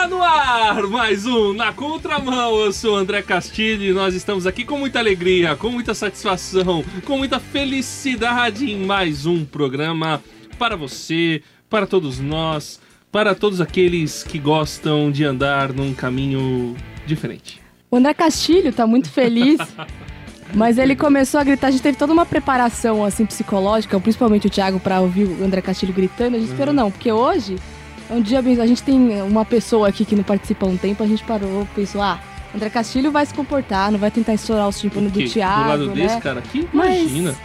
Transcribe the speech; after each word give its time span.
Está 0.00 0.08
no 0.08 0.22
ar 0.22 0.82
mais 0.84 1.26
um 1.26 1.52
Na 1.52 1.74
Contramão. 1.74 2.58
Eu 2.58 2.72
sou 2.72 2.94
o 2.94 2.96
André 2.96 3.20
Castilho 3.20 3.84
e 3.84 3.92
nós 3.92 4.14
estamos 4.14 4.46
aqui 4.46 4.64
com 4.64 4.78
muita 4.78 4.98
alegria, 4.98 5.54
com 5.54 5.68
muita 5.68 5.92
satisfação, 5.92 6.82
com 7.04 7.18
muita 7.18 7.38
felicidade 7.38 8.64
em 8.64 8.86
mais 8.86 9.26
um 9.26 9.44
programa 9.44 10.22
para 10.58 10.74
você, 10.74 11.42
para 11.68 11.86
todos 11.86 12.18
nós, 12.18 12.80
para 13.12 13.34
todos 13.34 13.60
aqueles 13.60 14.22
que 14.22 14.38
gostam 14.38 15.10
de 15.10 15.22
andar 15.22 15.70
num 15.70 15.92
caminho 15.92 16.74
diferente. 17.04 17.60
O 17.90 17.96
André 17.96 18.14
Castilho 18.14 18.72
tá 18.72 18.86
muito 18.86 19.10
feliz. 19.10 19.58
Mas 20.54 20.78
ele 20.78 20.96
começou 20.96 21.38
a 21.38 21.44
gritar, 21.44 21.68
a 21.68 21.70
gente 21.70 21.82
teve 21.82 21.98
toda 21.98 22.12
uma 22.12 22.24
preparação 22.24 23.04
assim 23.04 23.26
psicológica, 23.26 24.00
principalmente 24.00 24.46
o 24.46 24.50
Thiago 24.50 24.80
para 24.80 24.98
ouvir 24.98 25.24
o 25.24 25.44
André 25.44 25.60
Castilho 25.60 25.92
gritando. 25.92 26.36
A 26.36 26.40
gente 26.40 26.48
esperou 26.48 26.72
não, 26.72 26.90
porque 26.90 27.12
hoje 27.12 27.56
um 28.10 28.20
dia 28.20 28.42
bem. 28.42 28.60
A 28.60 28.66
gente 28.66 28.82
tem 28.82 29.22
uma 29.22 29.44
pessoa 29.44 29.88
aqui 29.88 30.04
que 30.04 30.16
não 30.16 30.22
participa 30.22 30.66
há 30.66 30.68
um 30.68 30.76
tempo, 30.76 31.02
a 31.02 31.06
gente 31.06 31.22
parou, 31.24 31.66
pensou, 31.74 32.02
ah, 32.02 32.20
André 32.54 32.68
Castilho 32.68 33.10
vai 33.10 33.24
se 33.24 33.34
comportar, 33.34 33.92
não 33.92 33.98
vai 33.98 34.10
tentar 34.10 34.34
estourar 34.34 34.68
os 34.68 34.78
tímpanos 34.80 35.12
do 35.12 35.24
Thiago. 35.24 35.62
do 35.62 35.68
lado 35.68 35.86
né? 35.86 35.94
desse 35.94 36.20
cara 36.20 36.38
aqui, 36.40 36.68
imagina. 36.72 37.36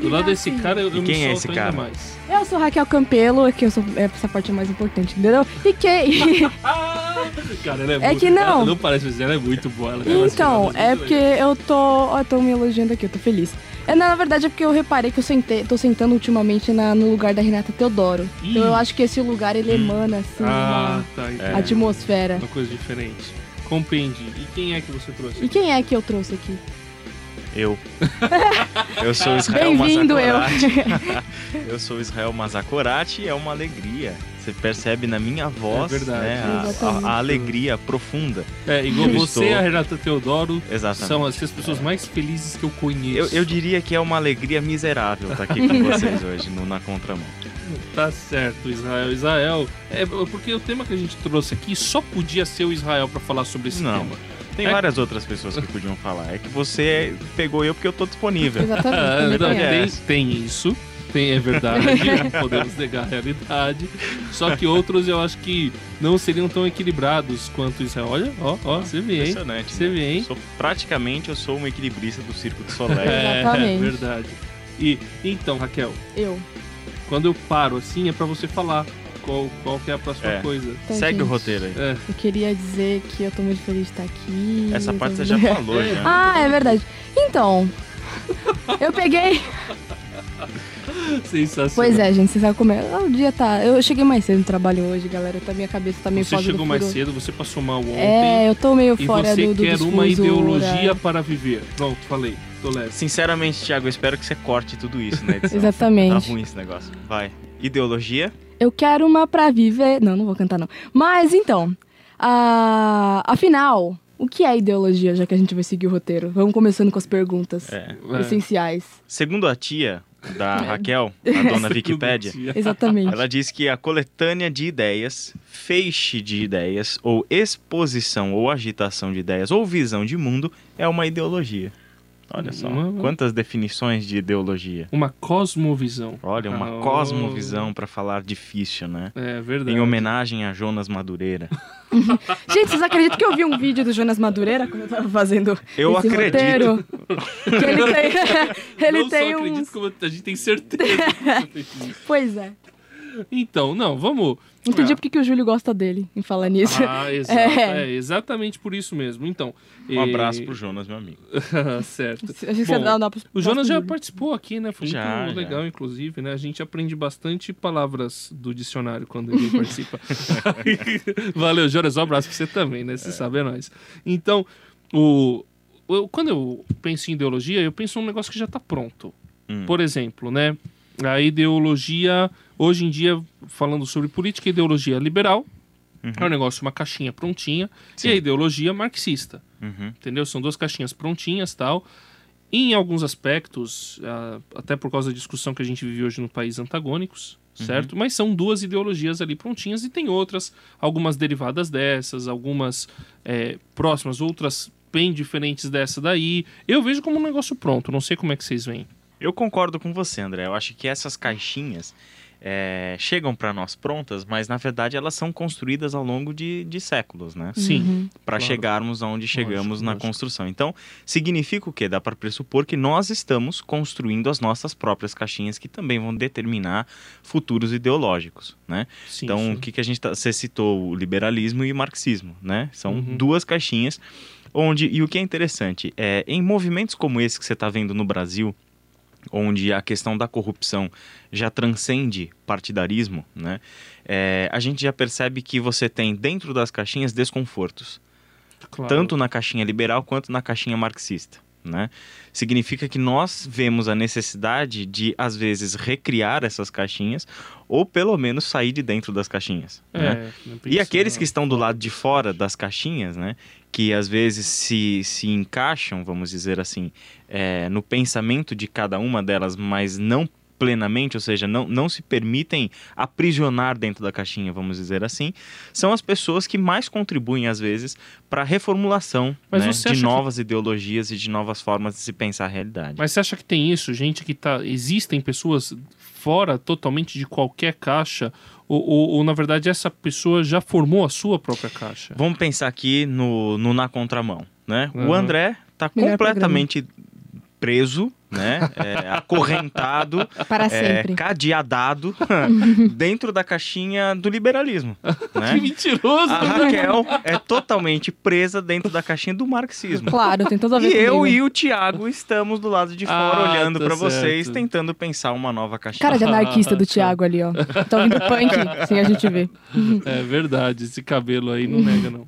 Do 0.00 0.08
lado 0.08 0.24
é 0.24 0.26
desse 0.32 0.50
assim. 0.50 0.58
cara 0.58 0.80
eu, 0.80 0.88
eu 0.88 0.98
E 0.98 1.02
quem 1.02 1.16
me 1.16 1.24
é 1.24 1.32
esse 1.32 1.48
ainda 1.48 1.60
cara? 1.60 1.72
mais. 1.72 2.16
Eu 2.28 2.44
sou 2.44 2.58
Raquel 2.58 2.86
Campelo, 2.86 3.46
é 3.46 3.52
que 3.52 3.64
eu 3.64 3.70
sou 3.70 3.82
essa 3.96 4.28
parte 4.28 4.50
é 4.50 4.54
mais 4.54 4.70
importante, 4.70 5.14
entendeu? 5.18 5.44
E 5.64 5.72
que. 5.72 6.48
Ah, 6.62 7.24
cara, 7.64 7.82
ela 7.82 7.92
é, 7.92 7.96
É 7.96 7.98
muito, 7.98 8.20
que 8.20 8.30
não. 8.30 8.42
Ela 8.42 8.64
não 8.66 8.76
parece, 8.76 9.06
mas 9.06 9.20
ela 9.20 9.34
é 9.34 9.38
muito 9.38 9.68
boa. 9.70 9.92
Ela 9.92 10.04
Então, 10.26 10.70
é 10.74 10.94
porque 10.94 11.14
eu 11.14 11.56
tô. 11.56 11.74
Ó, 11.74 12.22
tô 12.22 12.40
me 12.40 12.50
elogiando 12.50 12.92
aqui, 12.92 13.06
eu 13.06 13.10
tô 13.10 13.18
feliz. 13.18 13.52
É, 13.86 13.94
na 13.94 14.14
verdade 14.14 14.46
é 14.46 14.48
porque 14.48 14.64
eu 14.64 14.70
reparei 14.70 15.10
que 15.10 15.18
eu 15.18 15.22
sentei, 15.22 15.64
tô 15.64 15.76
sentando 15.76 16.12
ultimamente 16.14 16.70
na- 16.72 16.94
no 16.94 17.10
lugar 17.10 17.34
da 17.34 17.42
Renata 17.42 17.72
Teodoro. 17.72 18.28
Ih. 18.42 18.50
Então 18.50 18.64
eu 18.64 18.74
acho 18.74 18.94
que 18.94 19.02
esse 19.02 19.20
lugar 19.20 19.56
ele 19.56 19.72
emana, 19.72 20.18
assim, 20.18 20.44
Ah, 20.44 21.02
uma 21.16 21.26
tá. 21.28 21.32
É. 21.44 21.54
atmosfera. 21.54 22.36
Uma 22.36 22.48
coisa 22.48 22.70
diferente. 22.70 23.32
Compreendi. 23.68 24.22
E 24.36 24.46
quem 24.54 24.74
é 24.74 24.80
que 24.80 24.90
você 24.92 25.10
trouxe? 25.12 25.44
E 25.44 25.48
quem 25.48 25.72
é 25.72 25.82
que 25.82 25.94
eu 25.96 26.02
trouxe 26.02 26.34
aqui? 26.34 26.56
Eu. 27.56 27.76
Eu 29.02 29.12
sou 29.14 29.36
Israel 29.36 29.76
Bem-vindo, 29.76 30.18
eu. 30.20 30.36
Eu 31.68 31.78
sou 31.80 32.00
Israel 32.00 32.32
Mazakorati 32.32 33.22
e 33.22 33.28
é 33.28 33.34
uma 33.34 33.50
alegria. 33.50 34.14
Você 34.42 34.52
percebe 34.52 35.06
na 35.06 35.18
minha 35.18 35.48
voz 35.48 35.92
É 35.92 35.98
verdade. 35.98 36.22
né, 36.22 36.42
a- 36.82 36.86
a, 36.86 37.10
a 37.12 37.18
alegria 37.18 37.76
profunda. 37.76 38.44
É, 38.66 38.84
igual 38.84 39.08
Eu 39.08 39.18
você 39.20 39.40
estou- 39.40 39.44
e 39.44 39.54
a 39.54 39.60
Renata 39.60 39.96
Teodoro 39.96 40.62
Exatamente. 40.70 41.08
são 41.08 41.24
as 41.26 41.42
as 41.42 41.50
pessoas 41.50 41.80
mais 41.80 42.06
felizes 42.06 42.56
que 42.56 42.64
eu 42.64 42.70
Eu, 42.70 42.80
conheço. 42.80 43.34
eu 43.34 43.44
diria 43.44 43.80
que 43.80 43.94
é 43.94 44.00
uma 44.00 44.16
alegria 44.16 44.60
miserável 44.60 45.30
estar 45.32 45.44
aqui 45.44 45.66
com 45.66 45.82
vocês 45.84 46.22
hoje 46.22 46.48
no, 46.50 46.64
na 46.66 46.80
contramão. 46.80 47.24
Tá 47.94 48.10
certo, 48.10 48.68
Israel. 48.68 49.12
Israel. 49.12 49.68
É 49.90 50.04
porque 50.06 50.52
o 50.54 50.60
tema 50.60 50.84
que 50.84 50.92
a 50.94 50.96
gente 50.96 51.16
trouxe 51.18 51.54
aqui 51.54 51.74
só 51.76 52.00
podia 52.00 52.44
ser 52.46 52.64
o 52.64 52.72
Israel 52.72 53.08
pra 53.08 53.20
falar 53.20 53.44
sobre 53.44 53.68
esse 53.68 53.82
Não. 53.82 53.98
tema. 54.00 54.16
Tem 54.56 54.66
É. 54.66 54.70
várias 54.70 54.98
outras 54.98 55.24
pessoas 55.24 55.54
que 55.56 55.66
podiam 55.68 55.94
falar. 55.96 56.34
É 56.34 56.38
que 56.38 56.48
você 56.48 57.14
pegou 57.36 57.64
eu 57.64 57.72
porque 57.74 57.86
eu 57.88 57.92
tô 57.92 58.04
disponível. 58.06 58.62
Exatamente. 58.62 59.42
É. 59.44 59.86
tem, 59.86 59.90
tem 60.06 60.44
isso. 60.44 60.76
Tem, 61.12 61.32
é 61.32 61.38
verdade, 61.40 61.86
não 62.22 62.30
podemos 62.40 62.76
negar 62.76 63.04
a 63.04 63.06
realidade. 63.06 63.88
Só 64.32 64.54
que 64.56 64.66
outros 64.66 65.08
eu 65.08 65.20
acho 65.20 65.38
que 65.38 65.72
não 66.00 66.16
seriam 66.16 66.48
tão 66.48 66.66
equilibrados 66.66 67.50
quanto 67.54 67.82
Israel. 67.82 68.08
Olha, 68.10 68.32
ó, 68.40 68.56
ó, 68.64 68.78
você 68.80 69.00
vê, 69.00 69.14
hein? 69.14 69.20
Impressionante. 69.20 69.72
Você 69.72 69.88
né? 69.88 69.94
vê, 69.94 70.12
hein? 70.14 70.24
Sou, 70.26 70.36
praticamente 70.56 71.28
eu 71.28 71.36
sou 71.36 71.58
um 71.58 71.66
equilibrista 71.66 72.22
do 72.22 72.32
Circo 72.32 72.62
de 72.64 72.72
Soleil. 72.72 73.00
É, 73.10 73.40
Exatamente. 73.40 73.80
verdade. 73.82 74.26
E 74.78 74.98
então, 75.24 75.58
Raquel, 75.58 75.92
Eu. 76.16 76.38
quando 77.08 77.26
eu 77.26 77.34
paro 77.48 77.76
assim 77.76 78.08
é 78.08 78.12
pra 78.12 78.24
você 78.26 78.46
falar 78.48 78.86
qual, 79.22 79.50
qual 79.62 79.78
que 79.80 79.90
é 79.90 79.94
a 79.94 79.98
próxima 79.98 80.30
É. 80.32 80.40
coisa. 80.40 80.70
Então, 80.84 80.96
Segue 80.96 81.16
o 81.22 81.24
gente, 81.24 81.28
roteiro 81.30 81.64
aí. 81.66 81.74
É, 81.76 81.96
Eu 82.08 82.14
queria 82.14 82.54
dizer 82.54 83.02
que 83.02 83.22
eu 83.24 83.30
tô 83.30 83.42
muito 83.42 83.60
feliz 83.62 83.86
de 83.86 83.90
estar 83.90 84.04
aqui. 84.04 84.70
Essa 84.72 84.92
parte 84.94 85.16
tô- 85.16 85.24
você 85.24 85.24
já 85.26 85.38
falou, 85.38 85.82
já. 85.82 86.02
Ah, 86.04 86.38
é 86.40 86.48
verdade. 86.48 86.82
Então. 87.16 87.68
Eu 88.80 88.92
peguei. 88.92 89.40
Sensacional. 91.24 91.70
Pois 91.74 91.98
é, 91.98 92.12
gente, 92.12 92.30
você 92.30 92.40
sabe 92.40 92.56
como 92.56 92.72
é. 92.72 92.80
Ah, 92.92 92.98
O 93.02 93.10
dia 93.10 93.32
tá. 93.32 93.64
Eu 93.64 93.80
cheguei 93.82 94.04
mais 94.04 94.24
cedo 94.24 94.38
no 94.38 94.44
trabalho 94.44 94.84
hoje, 94.84 95.08
galera. 95.08 95.40
Tá, 95.44 95.52
minha 95.52 95.68
cabeça 95.68 95.98
tá 96.04 96.10
meio 96.10 96.24
Você 96.24 96.36
do 96.36 96.42
chegou 96.42 96.66
mais 96.66 96.82
furo. 96.82 96.92
cedo, 96.92 97.12
você 97.12 97.32
passou 97.32 97.62
mal 97.62 97.80
ontem. 97.80 97.96
É, 97.98 98.48
eu 98.48 98.54
tô 98.54 98.74
meio 98.74 98.96
e 98.98 99.06
fora 99.06 99.34
você 99.34 99.46
do, 99.46 99.54
do 99.54 99.62
quer 99.62 99.72
dos 99.78 99.80
uma 99.82 100.06
ideologia 100.06 100.94
para 100.94 101.20
viver. 101.22 101.62
Pronto, 101.76 101.96
falei. 102.08 102.34
Tô 102.62 102.70
leve. 102.70 102.92
Sinceramente, 102.92 103.64
Thiago, 103.64 103.86
eu 103.86 103.90
espero 103.90 104.18
que 104.18 104.24
você 104.26 104.34
corte 104.34 104.76
tudo 104.76 105.00
isso 105.00 105.24
edição. 105.30 105.58
Exatamente. 105.58 106.26
Tá 106.26 106.30
ruim 106.32 106.42
esse 106.42 106.56
negócio. 106.56 106.92
Vai. 107.08 107.30
Ideologia? 107.60 108.32
Eu 108.58 108.70
quero 108.70 109.06
uma 109.06 109.26
pra 109.26 109.50
viver. 109.50 110.00
Não, 110.02 110.14
não 110.16 110.26
vou 110.26 110.34
cantar, 110.36 110.58
não. 110.58 110.68
Mas 110.92 111.32
então. 111.32 111.74
a- 112.18 113.22
Afinal, 113.26 113.96
o 114.18 114.26
que 114.26 114.44
é 114.44 114.56
ideologia, 114.58 115.14
já 115.14 115.24
que 115.24 115.34
a 115.34 115.38
gente 115.38 115.54
vai 115.54 115.64
seguir 115.64 115.86
o 115.86 115.90
roteiro? 115.90 116.30
Vamos 116.30 116.52
começando 116.52 116.90
com 116.90 116.98
as 116.98 117.06
perguntas 117.06 117.72
É. 117.72 117.96
É. 118.12 118.20
essenciais. 118.20 118.84
Segundo 119.06 119.46
a 119.46 119.56
tia 119.56 120.02
da 120.36 120.56
Raquel, 120.56 121.12
a 121.26 121.42
dona 121.50 121.68
Wikipédia, 121.72 122.32
Exatamente. 122.54 123.12
ela 123.12 123.28
diz 123.28 123.50
que 123.50 123.68
a 123.68 123.76
coletânea 123.76 124.50
de 124.50 124.66
ideias, 124.66 125.34
feixe 125.46 126.20
de 126.20 126.42
ideias, 126.42 126.98
ou 127.02 127.26
exposição 127.30 128.34
ou 128.34 128.50
agitação 128.50 129.12
de 129.12 129.18
ideias, 129.18 129.50
ou 129.50 129.64
visão 129.64 130.04
de 130.04 130.16
mundo, 130.16 130.52
é 130.76 130.86
uma 130.86 131.06
ideologia. 131.06 131.72
Olha 132.32 132.52
só, 132.52 132.68
Uhum. 132.68 132.98
quantas 132.98 133.32
definições 133.32 134.06
de 134.06 134.18
ideologia. 134.18 134.86
Uma 134.92 135.12
cosmovisão. 135.20 136.18
Olha, 136.22 136.48
uma 136.50 136.78
Ah, 136.78 136.82
cosmovisão 136.82 137.72
para 137.74 137.86
falar 137.88 138.22
difícil, 138.22 138.86
né? 138.86 139.10
É 139.16 139.40
verdade. 139.40 139.76
Em 139.76 139.80
homenagem 139.80 140.44
a 140.44 140.52
Jonas 140.52 140.88
Madureira. 140.88 141.48
Gente, 142.48 142.68
vocês 142.70 142.82
acreditam 142.82 143.16
que 143.18 143.24
eu 143.24 143.34
vi 143.34 143.44
um 143.44 143.58
vídeo 143.58 143.84
do 143.84 143.92
Jonas 143.92 144.18
Madureira 144.18 144.66
quando 144.68 144.82
eu 144.82 144.88
tava 144.88 145.08
fazendo 145.08 145.58
Eu 145.76 145.98
esse 145.98 146.06
acredito. 146.06 146.34
roteiro? 146.38 146.84
Que 147.44 147.64
ele 147.64 147.92
tem, 147.92 148.12
ele 148.88 148.98
não 149.00 149.08
tem 149.08 149.32
só 149.32 149.36
um... 149.36 149.40
acredito, 149.40 149.72
como 149.72 149.92
a 150.00 150.08
gente 150.08 150.22
tem 150.22 150.36
certeza. 150.36 151.02
Pois 152.06 152.36
é. 152.36 152.52
Então, 153.30 153.74
não, 153.74 153.96
vamos. 153.96 154.36
Entendi 154.66 154.92
Ah. 154.92 154.96
porque 154.96 155.08
que 155.08 155.18
o 155.18 155.24
Júlio 155.24 155.44
gosta 155.44 155.72
dele, 155.72 156.06
em 156.14 156.20
falar 156.22 156.48
nisso. 156.50 156.82
Ah, 156.86 157.10
exato. 157.14 157.38
É. 157.38 157.82
É. 157.84 157.90
exatamente 157.90 158.58
por 158.58 158.74
isso 158.74 158.94
mesmo. 158.94 159.26
Então. 159.26 159.54
Um 159.88 160.00
abraço 160.00 160.42
eh, 160.42 160.44
pro 160.44 160.54
Jonas, 160.54 160.86
meu 160.86 160.96
amigo. 160.98 161.18
certo. 161.82 162.32
Que 162.32 162.54
você 162.54 162.64
Bom, 162.78 162.80
dá, 162.84 162.98
dá 162.98 163.10
O 163.34 163.40
Jonas 163.40 163.66
já 163.66 163.74
Júlio. 163.74 163.88
participou 163.88 164.32
aqui, 164.34 164.60
né? 164.60 164.70
Foi 164.70 164.86
Já, 164.86 165.24
muito 165.24 165.34
já. 165.34 165.40
legal, 165.40 165.66
inclusive, 165.66 166.20
né? 166.22 166.32
A 166.32 166.36
gente 166.36 166.62
aprende 166.62 166.94
bastante 166.94 167.52
palavras 167.52 168.30
do 168.32 168.54
dicionário 168.54 169.06
quando 169.06 169.32
ele 169.32 169.50
participa. 169.50 169.98
Valeu, 171.34 171.68
Jonas. 171.68 171.96
Um 171.96 172.02
abraço 172.02 172.28
pra 172.28 172.36
você 172.36 172.46
também, 172.46 172.84
né? 172.84 172.96
Você 172.96 173.12
sabe, 173.12 173.38
é 173.38 173.42
nóis. 173.42 173.70
Então, 174.04 174.46
o, 174.92 175.44
o- 175.88 176.08
quando 176.08 176.28
eu 176.28 176.64
penso 176.82 177.10
em 177.10 177.14
ideologia, 177.14 177.60
eu 177.60 177.72
penso 177.72 177.98
num 178.00 178.06
negócio 178.06 178.30
que 178.32 178.38
já 178.38 178.46
tá 178.46 178.60
pronto. 178.60 179.12
Hum. 179.48 179.64
Por 179.66 179.80
exemplo, 179.80 180.30
né? 180.30 180.56
A 181.02 181.20
ideologia, 181.20 182.30
hoje 182.60 182.84
em 182.84 182.90
dia, 182.90 183.18
falando 183.46 183.86
sobre 183.86 184.06
política, 184.06 184.50
a 184.50 184.52
ideologia 184.52 184.98
liberal 184.98 185.46
é 186.02 186.24
um 186.24 186.28
negócio, 186.28 186.62
uma 186.62 186.72
caixinha 186.72 187.12
prontinha, 187.12 187.70
Sim. 187.96 188.08
e 188.08 188.10
a 188.12 188.14
ideologia 188.14 188.72
marxista 188.72 189.42
Uhum. 189.62 189.88
entendeu? 189.88 190.24
São 190.24 190.40
duas 190.40 190.56
caixinhas 190.56 190.92
prontinhas 190.92 191.54
tal. 191.54 191.84
Em 192.52 192.72
alguns 192.72 193.02
aspectos, 193.02 194.00
ah, 194.02 194.40
até 194.56 194.74
por 194.76 194.90
causa 194.90 195.10
da 195.10 195.14
discussão 195.14 195.54
que 195.54 195.60
a 195.62 195.64
gente 195.64 195.84
vive 195.84 196.02
hoje 196.04 196.20
no 196.20 196.28
país, 196.28 196.58
antagônicos, 196.58 197.38
certo? 197.54 197.94
Mas 197.94 198.14
são 198.14 198.34
duas 198.34 198.62
ideologias 198.62 199.20
ali 199.20 199.36
prontinhas 199.36 199.84
e 199.84 199.90
tem 199.90 200.08
outras, 200.08 200.52
algumas 200.80 201.16
derivadas 201.16 201.68
dessas, 201.68 202.26
algumas 202.26 202.88
é, 203.22 203.58
próximas, 203.74 204.20
outras 204.22 204.72
bem 204.90 205.12
diferentes 205.12 205.68
dessa 205.68 206.00
daí. 206.00 206.46
Eu 206.66 206.82
vejo 206.82 207.02
como 207.02 207.18
um 207.18 207.22
negócio 207.22 207.54
pronto, 207.54 207.92
não 207.92 208.00
sei 208.00 208.16
como 208.16 208.32
é 208.32 208.36
que 208.36 208.44
vocês 208.44 208.64
veem. 208.64 208.86
Eu 209.20 209.32
concordo 209.34 209.78
com 209.78 209.92
você, 209.92 210.22
André. 210.22 210.46
Eu 210.46 210.54
acho 210.54 210.74
que 210.74 210.88
essas 210.88 211.14
caixinhas 211.18 211.94
é, 212.40 212.96
chegam 212.98 213.34
para 213.34 213.52
nós 213.52 213.74
prontas, 213.76 214.24
mas 214.24 214.48
na 214.48 214.56
verdade 214.56 214.96
elas 214.96 215.14
são 215.14 215.30
construídas 215.32 215.94
ao 215.94 216.02
longo 216.02 216.32
de, 216.32 216.64
de 216.64 216.80
séculos, 216.80 217.34
né? 217.34 217.52
Sim. 217.54 217.80
Uhum. 217.82 218.08
Para 218.24 218.38
Claro. 218.38 218.44
chegarmos 218.52 219.02
aonde 219.02 219.28
chegamos 219.28 219.66
Lógico, 219.66 219.84
na 219.84 219.92
lógico. 219.92 220.06
construção. 220.06 220.48
Então, 220.48 220.74
significa 221.04 221.68
o 221.68 221.72
quê? 221.72 221.88
Dá 221.88 222.00
para 222.00 222.16
pressupor 222.16 222.64
que 222.64 222.76
nós 222.76 223.10
estamos 223.10 223.60
construindo 223.60 224.30
as 224.30 224.40
nossas 224.40 224.72
próprias 224.74 225.12
caixinhas 225.14 225.58
que 225.58 225.68
também 225.68 225.98
vão 225.98 226.14
determinar 226.14 226.86
futuros 227.22 227.72
ideológicos, 227.72 228.56
né? 228.66 228.86
Sim, 229.08 229.26
então, 229.26 229.38
sim. 229.38 229.52
o 229.54 229.58
que, 229.58 229.72
que 229.72 229.80
a 229.80 229.84
gente 229.84 230.00
tá, 230.00 230.10
você 230.14 230.32
citou 230.32 230.88
o 230.88 230.94
liberalismo 230.94 231.64
e 231.64 231.72
o 231.72 231.76
marxismo, 231.76 232.36
né? 232.42 232.68
São 232.72 232.94
Uhum. 232.94 233.16
duas 233.16 233.44
caixinhas 233.44 234.00
onde 234.52 234.86
e 234.88 235.02
o 235.02 235.06
que 235.08 235.16
é 235.16 235.20
interessante 235.20 235.92
é 235.96 236.24
em 236.26 236.42
movimentos 236.42 236.94
como 236.94 237.20
esse 237.20 237.38
que 237.38 237.44
você 237.44 237.52
está 237.52 237.68
vendo 237.68 237.94
no 237.94 238.04
Brasil, 238.04 238.54
onde 239.30 239.72
a 239.72 239.82
questão 239.82 240.16
da 240.16 240.26
corrupção 240.26 240.90
já 241.32 241.50
transcende 241.50 242.30
partidarismo, 242.46 243.24
né? 243.34 243.60
É, 244.04 244.48
a 244.52 244.58
gente 244.60 244.82
já 244.82 244.92
percebe 244.92 245.42
que 245.42 245.60
você 245.60 245.88
tem 245.88 246.14
dentro 246.14 246.52
das 246.54 246.70
caixinhas 246.70 247.12
desconfortos, 247.12 248.00
Claro. 248.70 248.88
tanto 248.88 249.16
na 249.16 249.28
caixinha 249.28 249.64
liberal 249.64 250.02
quanto 250.02 250.30
na 250.32 250.42
caixinha 250.42 250.76
marxista. 250.76 251.38
Né? 251.64 251.90
Significa 252.32 252.88
que 252.88 252.98
nós 252.98 253.46
vemos 253.50 253.88
a 253.88 253.94
necessidade 253.94 254.86
de, 254.86 255.14
às 255.18 255.36
vezes, 255.36 255.74
recriar 255.74 256.44
essas 256.44 256.70
caixinhas 256.70 257.26
ou 257.68 257.86
pelo 257.86 258.16
menos 258.16 258.44
sair 258.44 258.72
de 258.72 258.82
dentro 258.82 259.12
das 259.12 259.28
caixinhas. 259.28 259.82
É, 259.92 260.00
né? 260.00 260.32
E 260.66 260.80
aqueles 260.80 261.16
que 261.16 261.24
estão 261.24 261.46
do 261.46 261.56
lado 261.56 261.78
de 261.78 261.90
fora 261.90 262.32
das 262.32 262.56
caixinhas, 262.56 263.16
né? 263.16 263.36
Que 263.70 263.92
às 263.92 264.08
vezes 264.08 264.46
se, 264.46 265.02
se 265.04 265.28
encaixam, 265.28 266.04
vamos 266.04 266.30
dizer 266.30 266.58
assim, 266.58 266.90
é, 267.28 267.68
no 267.68 267.82
pensamento 267.82 268.54
de 268.56 268.66
cada 268.66 268.98
uma 268.98 269.22
delas, 269.22 269.54
mas 269.54 269.98
não 269.98 270.28
plenamente, 270.60 271.16
ou 271.16 271.20
seja, 271.22 271.48
não, 271.48 271.66
não 271.66 271.88
se 271.88 272.02
permitem 272.02 272.70
aprisionar 272.94 273.78
dentro 273.78 274.04
da 274.04 274.12
caixinha, 274.12 274.52
vamos 274.52 274.76
dizer 274.76 275.02
assim, 275.02 275.32
são 275.72 275.90
as 275.90 276.02
pessoas 276.02 276.46
que 276.46 276.58
mais 276.58 276.86
contribuem, 276.86 277.48
às 277.48 277.58
vezes, 277.58 277.96
para 278.28 278.42
a 278.42 278.44
reformulação 278.44 279.34
Mas 279.50 279.64
né, 279.64 279.70
de 279.72 279.78
acha 279.88 279.94
que- 279.94 280.02
novas 280.02 280.38
ideologias 280.38 281.10
e 281.10 281.16
de 281.16 281.30
novas 281.30 281.62
formas 281.62 281.94
de 281.94 282.00
se 282.00 282.12
pensar 282.12 282.44
a 282.44 282.48
realidade. 282.48 282.96
Mas 282.98 283.10
você 283.12 283.20
acha 283.20 283.36
que 283.36 283.44
tem 283.44 283.72
isso, 283.72 283.92
gente 283.94 284.22
que 284.22 284.34
tá. 284.34 284.60
Existem 284.64 285.18
pessoas 285.20 285.74
fora 285.96 286.58
totalmente 286.58 287.18
de 287.18 287.24
qualquer 287.26 287.72
caixa? 287.74 288.30
Ou, 288.68 288.80
ou, 288.86 289.08
ou, 289.12 289.24
na 289.24 289.32
verdade 289.32 289.70
essa 289.70 289.90
pessoa 289.90 290.44
já 290.44 290.60
formou 290.60 291.04
a 291.04 291.08
sua 291.08 291.38
própria 291.38 291.70
caixa? 291.70 292.12
Vamos 292.16 292.38
pensar 292.38 292.68
aqui 292.68 293.06
no, 293.06 293.56
no 293.56 293.72
Na 293.72 293.88
Contramão, 293.88 294.46
né? 294.66 294.90
O 294.94 294.98
Uhum. 294.98 295.14
André 295.14 295.56
tá 295.78 295.90
Melhor 295.96 296.10
completamente 296.10 296.84
preso, 297.58 298.12
né? 298.30 298.70
É, 298.76 299.08
acorrentado, 299.10 300.28
Para 300.48 300.66
é, 300.66 300.68
sempre. 300.68 301.14
cadeadado 301.14 302.14
dentro 302.94 303.32
da 303.32 303.42
caixinha 303.42 304.14
do 304.14 304.28
liberalismo, 304.28 304.96
Que 305.32 305.40
né? 305.40 305.54
mentiroso! 305.54 306.32
A 306.32 306.38
Raquel 306.38 307.06
é 307.24 307.38
totalmente 307.38 308.12
presa 308.12 308.62
dentro 308.62 308.90
da 308.90 309.02
caixinha 309.02 309.34
do 309.34 309.46
marxismo. 309.46 310.10
Claro, 310.10 310.44
tem 310.46 310.58
tudo 310.58 310.76
a 310.76 310.78
ver 310.78 310.88
E 310.88 310.90
comigo. 310.92 311.06
eu 311.06 311.26
e 311.26 311.42
o 311.42 311.50
Thiago 311.50 312.06
estamos 312.08 312.60
do 312.60 312.68
lado 312.68 312.94
de 312.96 313.06
fora 313.06 313.18
Ah, 313.18 313.50
olhando 313.52 313.78
tá 313.78 313.84
pra 313.86 313.94
vocês, 313.94 314.48
tentando 314.48 314.94
pensar 314.94 315.32
uma 315.32 315.52
nova 315.52 315.78
caixinha. 315.78 316.00
Cara 316.08 316.18
de 316.18 316.24
anarquista 316.24 316.76
do 316.76 316.86
Thiago 316.86 317.24
ali, 317.24 317.42
ó. 317.42 317.52
Tá 317.52 317.96
ouvindo 317.98 318.18
punk, 318.20 318.54
sem 318.86 319.00
a 319.00 319.04
gente 319.04 319.28
ver. 319.28 319.48
É 320.04 320.22
verdade, 320.22 320.84
esse 320.84 321.02
cabelo 321.02 321.50
aí 321.52 321.66
não 321.66 321.80
nega, 321.80 322.10
não. 322.10 322.26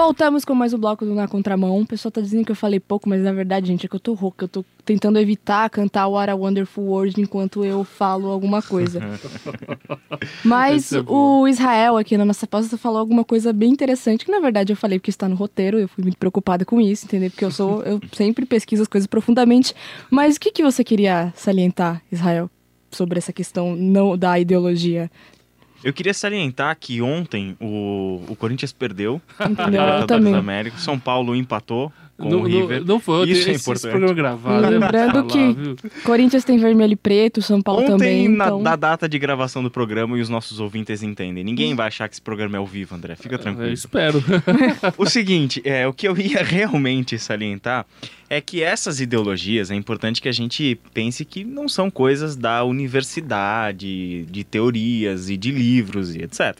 Voltamos 0.00 0.46
com 0.46 0.54
mais 0.54 0.72
o 0.72 0.78
bloco 0.78 1.04
do 1.04 1.14
Na 1.14 1.28
Contramão. 1.28 1.78
O 1.78 1.86
pessoal 1.86 2.10
tá 2.10 2.22
dizendo 2.22 2.42
que 2.42 2.50
eu 2.50 2.56
falei 2.56 2.80
pouco, 2.80 3.06
mas 3.06 3.20
na 3.20 3.34
verdade, 3.34 3.66
gente, 3.66 3.84
é 3.84 3.88
que 3.88 3.94
eu 3.94 4.00
tô 4.00 4.14
rouca. 4.14 4.46
Eu 4.46 4.48
tô 4.48 4.64
tentando 4.82 5.18
evitar 5.18 5.68
cantar 5.68 6.08
What 6.08 6.30
a 6.30 6.34
Wonderful 6.34 6.84
World 6.84 7.20
enquanto 7.20 7.66
eu 7.66 7.84
falo 7.84 8.30
alguma 8.30 8.62
coisa. 8.62 8.98
Mas 10.42 10.94
é 10.94 11.02
o 11.06 11.46
Israel 11.46 11.98
aqui 11.98 12.16
na 12.16 12.24
nossa 12.24 12.46
pausa 12.46 12.78
falou 12.78 12.98
alguma 12.98 13.24
coisa 13.24 13.52
bem 13.52 13.70
interessante, 13.70 14.24
que 14.24 14.30
na 14.30 14.40
verdade 14.40 14.72
eu 14.72 14.76
falei 14.76 14.98
porque 14.98 15.10
está 15.10 15.28
no 15.28 15.34
roteiro, 15.34 15.78
eu 15.78 15.86
fui 15.86 16.02
muito 16.02 16.16
preocupada 16.16 16.64
com 16.64 16.80
isso, 16.80 17.04
entendeu? 17.04 17.30
Porque 17.30 17.44
eu 17.44 17.50
sou, 17.50 17.82
eu 17.82 18.00
sempre 18.12 18.46
pesquiso 18.46 18.82
as 18.82 18.88
coisas 18.88 19.06
profundamente. 19.06 19.74
Mas 20.10 20.36
o 20.36 20.40
que, 20.40 20.50
que 20.50 20.62
você 20.62 20.82
queria 20.82 21.30
salientar, 21.36 22.02
Israel, 22.10 22.50
sobre 22.90 23.18
essa 23.18 23.34
questão 23.34 23.76
não 23.76 24.16
da 24.16 24.38
ideologia? 24.38 25.10
Eu 25.82 25.92
queria 25.92 26.12
salientar 26.12 26.76
que 26.78 27.00
ontem 27.00 27.56
o, 27.60 28.22
o 28.28 28.36
Corinthians 28.36 28.72
perdeu? 28.72 29.20
Eu 29.38 29.46
Libertadores 29.48 30.30
da 30.30 30.38
América, 30.38 30.78
São 30.78 30.98
Paulo 30.98 31.34
empatou 31.34 31.92
Não, 32.28 32.40
o 32.40 32.44
River. 32.44 32.80
não, 32.80 32.86
não 32.86 33.00
foi. 33.00 33.28
Isso 33.30 33.48
é 33.48 33.52
importante. 33.54 33.90
Programa 33.90 34.14
gravado. 34.14 34.64
é 34.66 34.70
Lembrando 34.70 35.24
que- 35.24 35.52
viu? 35.52 35.76
Corinthians 36.04 36.44
tem 36.44 36.58
vermelho 36.58 36.92
e 36.92 36.96
preto, 36.96 37.40
São 37.40 37.60
Paulo 37.62 37.82
Ontem, 37.82 37.90
também. 37.92 38.28
na, 38.28 38.46
então... 38.46 38.62
da 38.62 38.76
data 38.76 39.08
de 39.08 39.18
gravação 39.18 39.62
do 39.62 39.70
programa, 39.70 40.18
e 40.18 40.20
os 40.20 40.28
nossos 40.28 40.60
ouvintes 40.60 41.02
entendem. 41.02 41.42
Ninguém 41.44 41.74
vai 41.74 41.86
achar 41.88 42.08
que 42.08 42.14
esse 42.14 42.22
programa 42.22 42.56
é 42.56 42.58
ao 42.58 42.66
vivo, 42.66 42.94
André. 42.94 43.16
Fica 43.16 43.34
Eu 43.36 43.38
tranquilo. 43.38 43.72
espero. 43.72 44.22
O 44.98 45.06
seguinte, 45.06 45.60
é, 45.64 45.86
o 45.86 45.92
que 45.92 46.06
eu 46.06 46.16
ia 46.18 46.42
realmente 46.44 47.18
salientar 47.18 47.86
é 48.28 48.40
que 48.40 48.62
essas 48.62 49.00
ideologias, 49.00 49.70
é 49.70 49.74
importante 49.74 50.20
que 50.22 50.28
a 50.28 50.32
gente 50.32 50.78
pense 50.94 51.24
que 51.24 51.42
não 51.44 51.68
são 51.68 51.90
coisas 51.90 52.36
da 52.36 52.62
universidade, 52.64 54.24
de 54.30 54.44
teorias 54.44 55.28
e 55.28 55.36
de 55.36 55.50
livros 55.50 56.14
e 56.14 56.22
etc. 56.22 56.56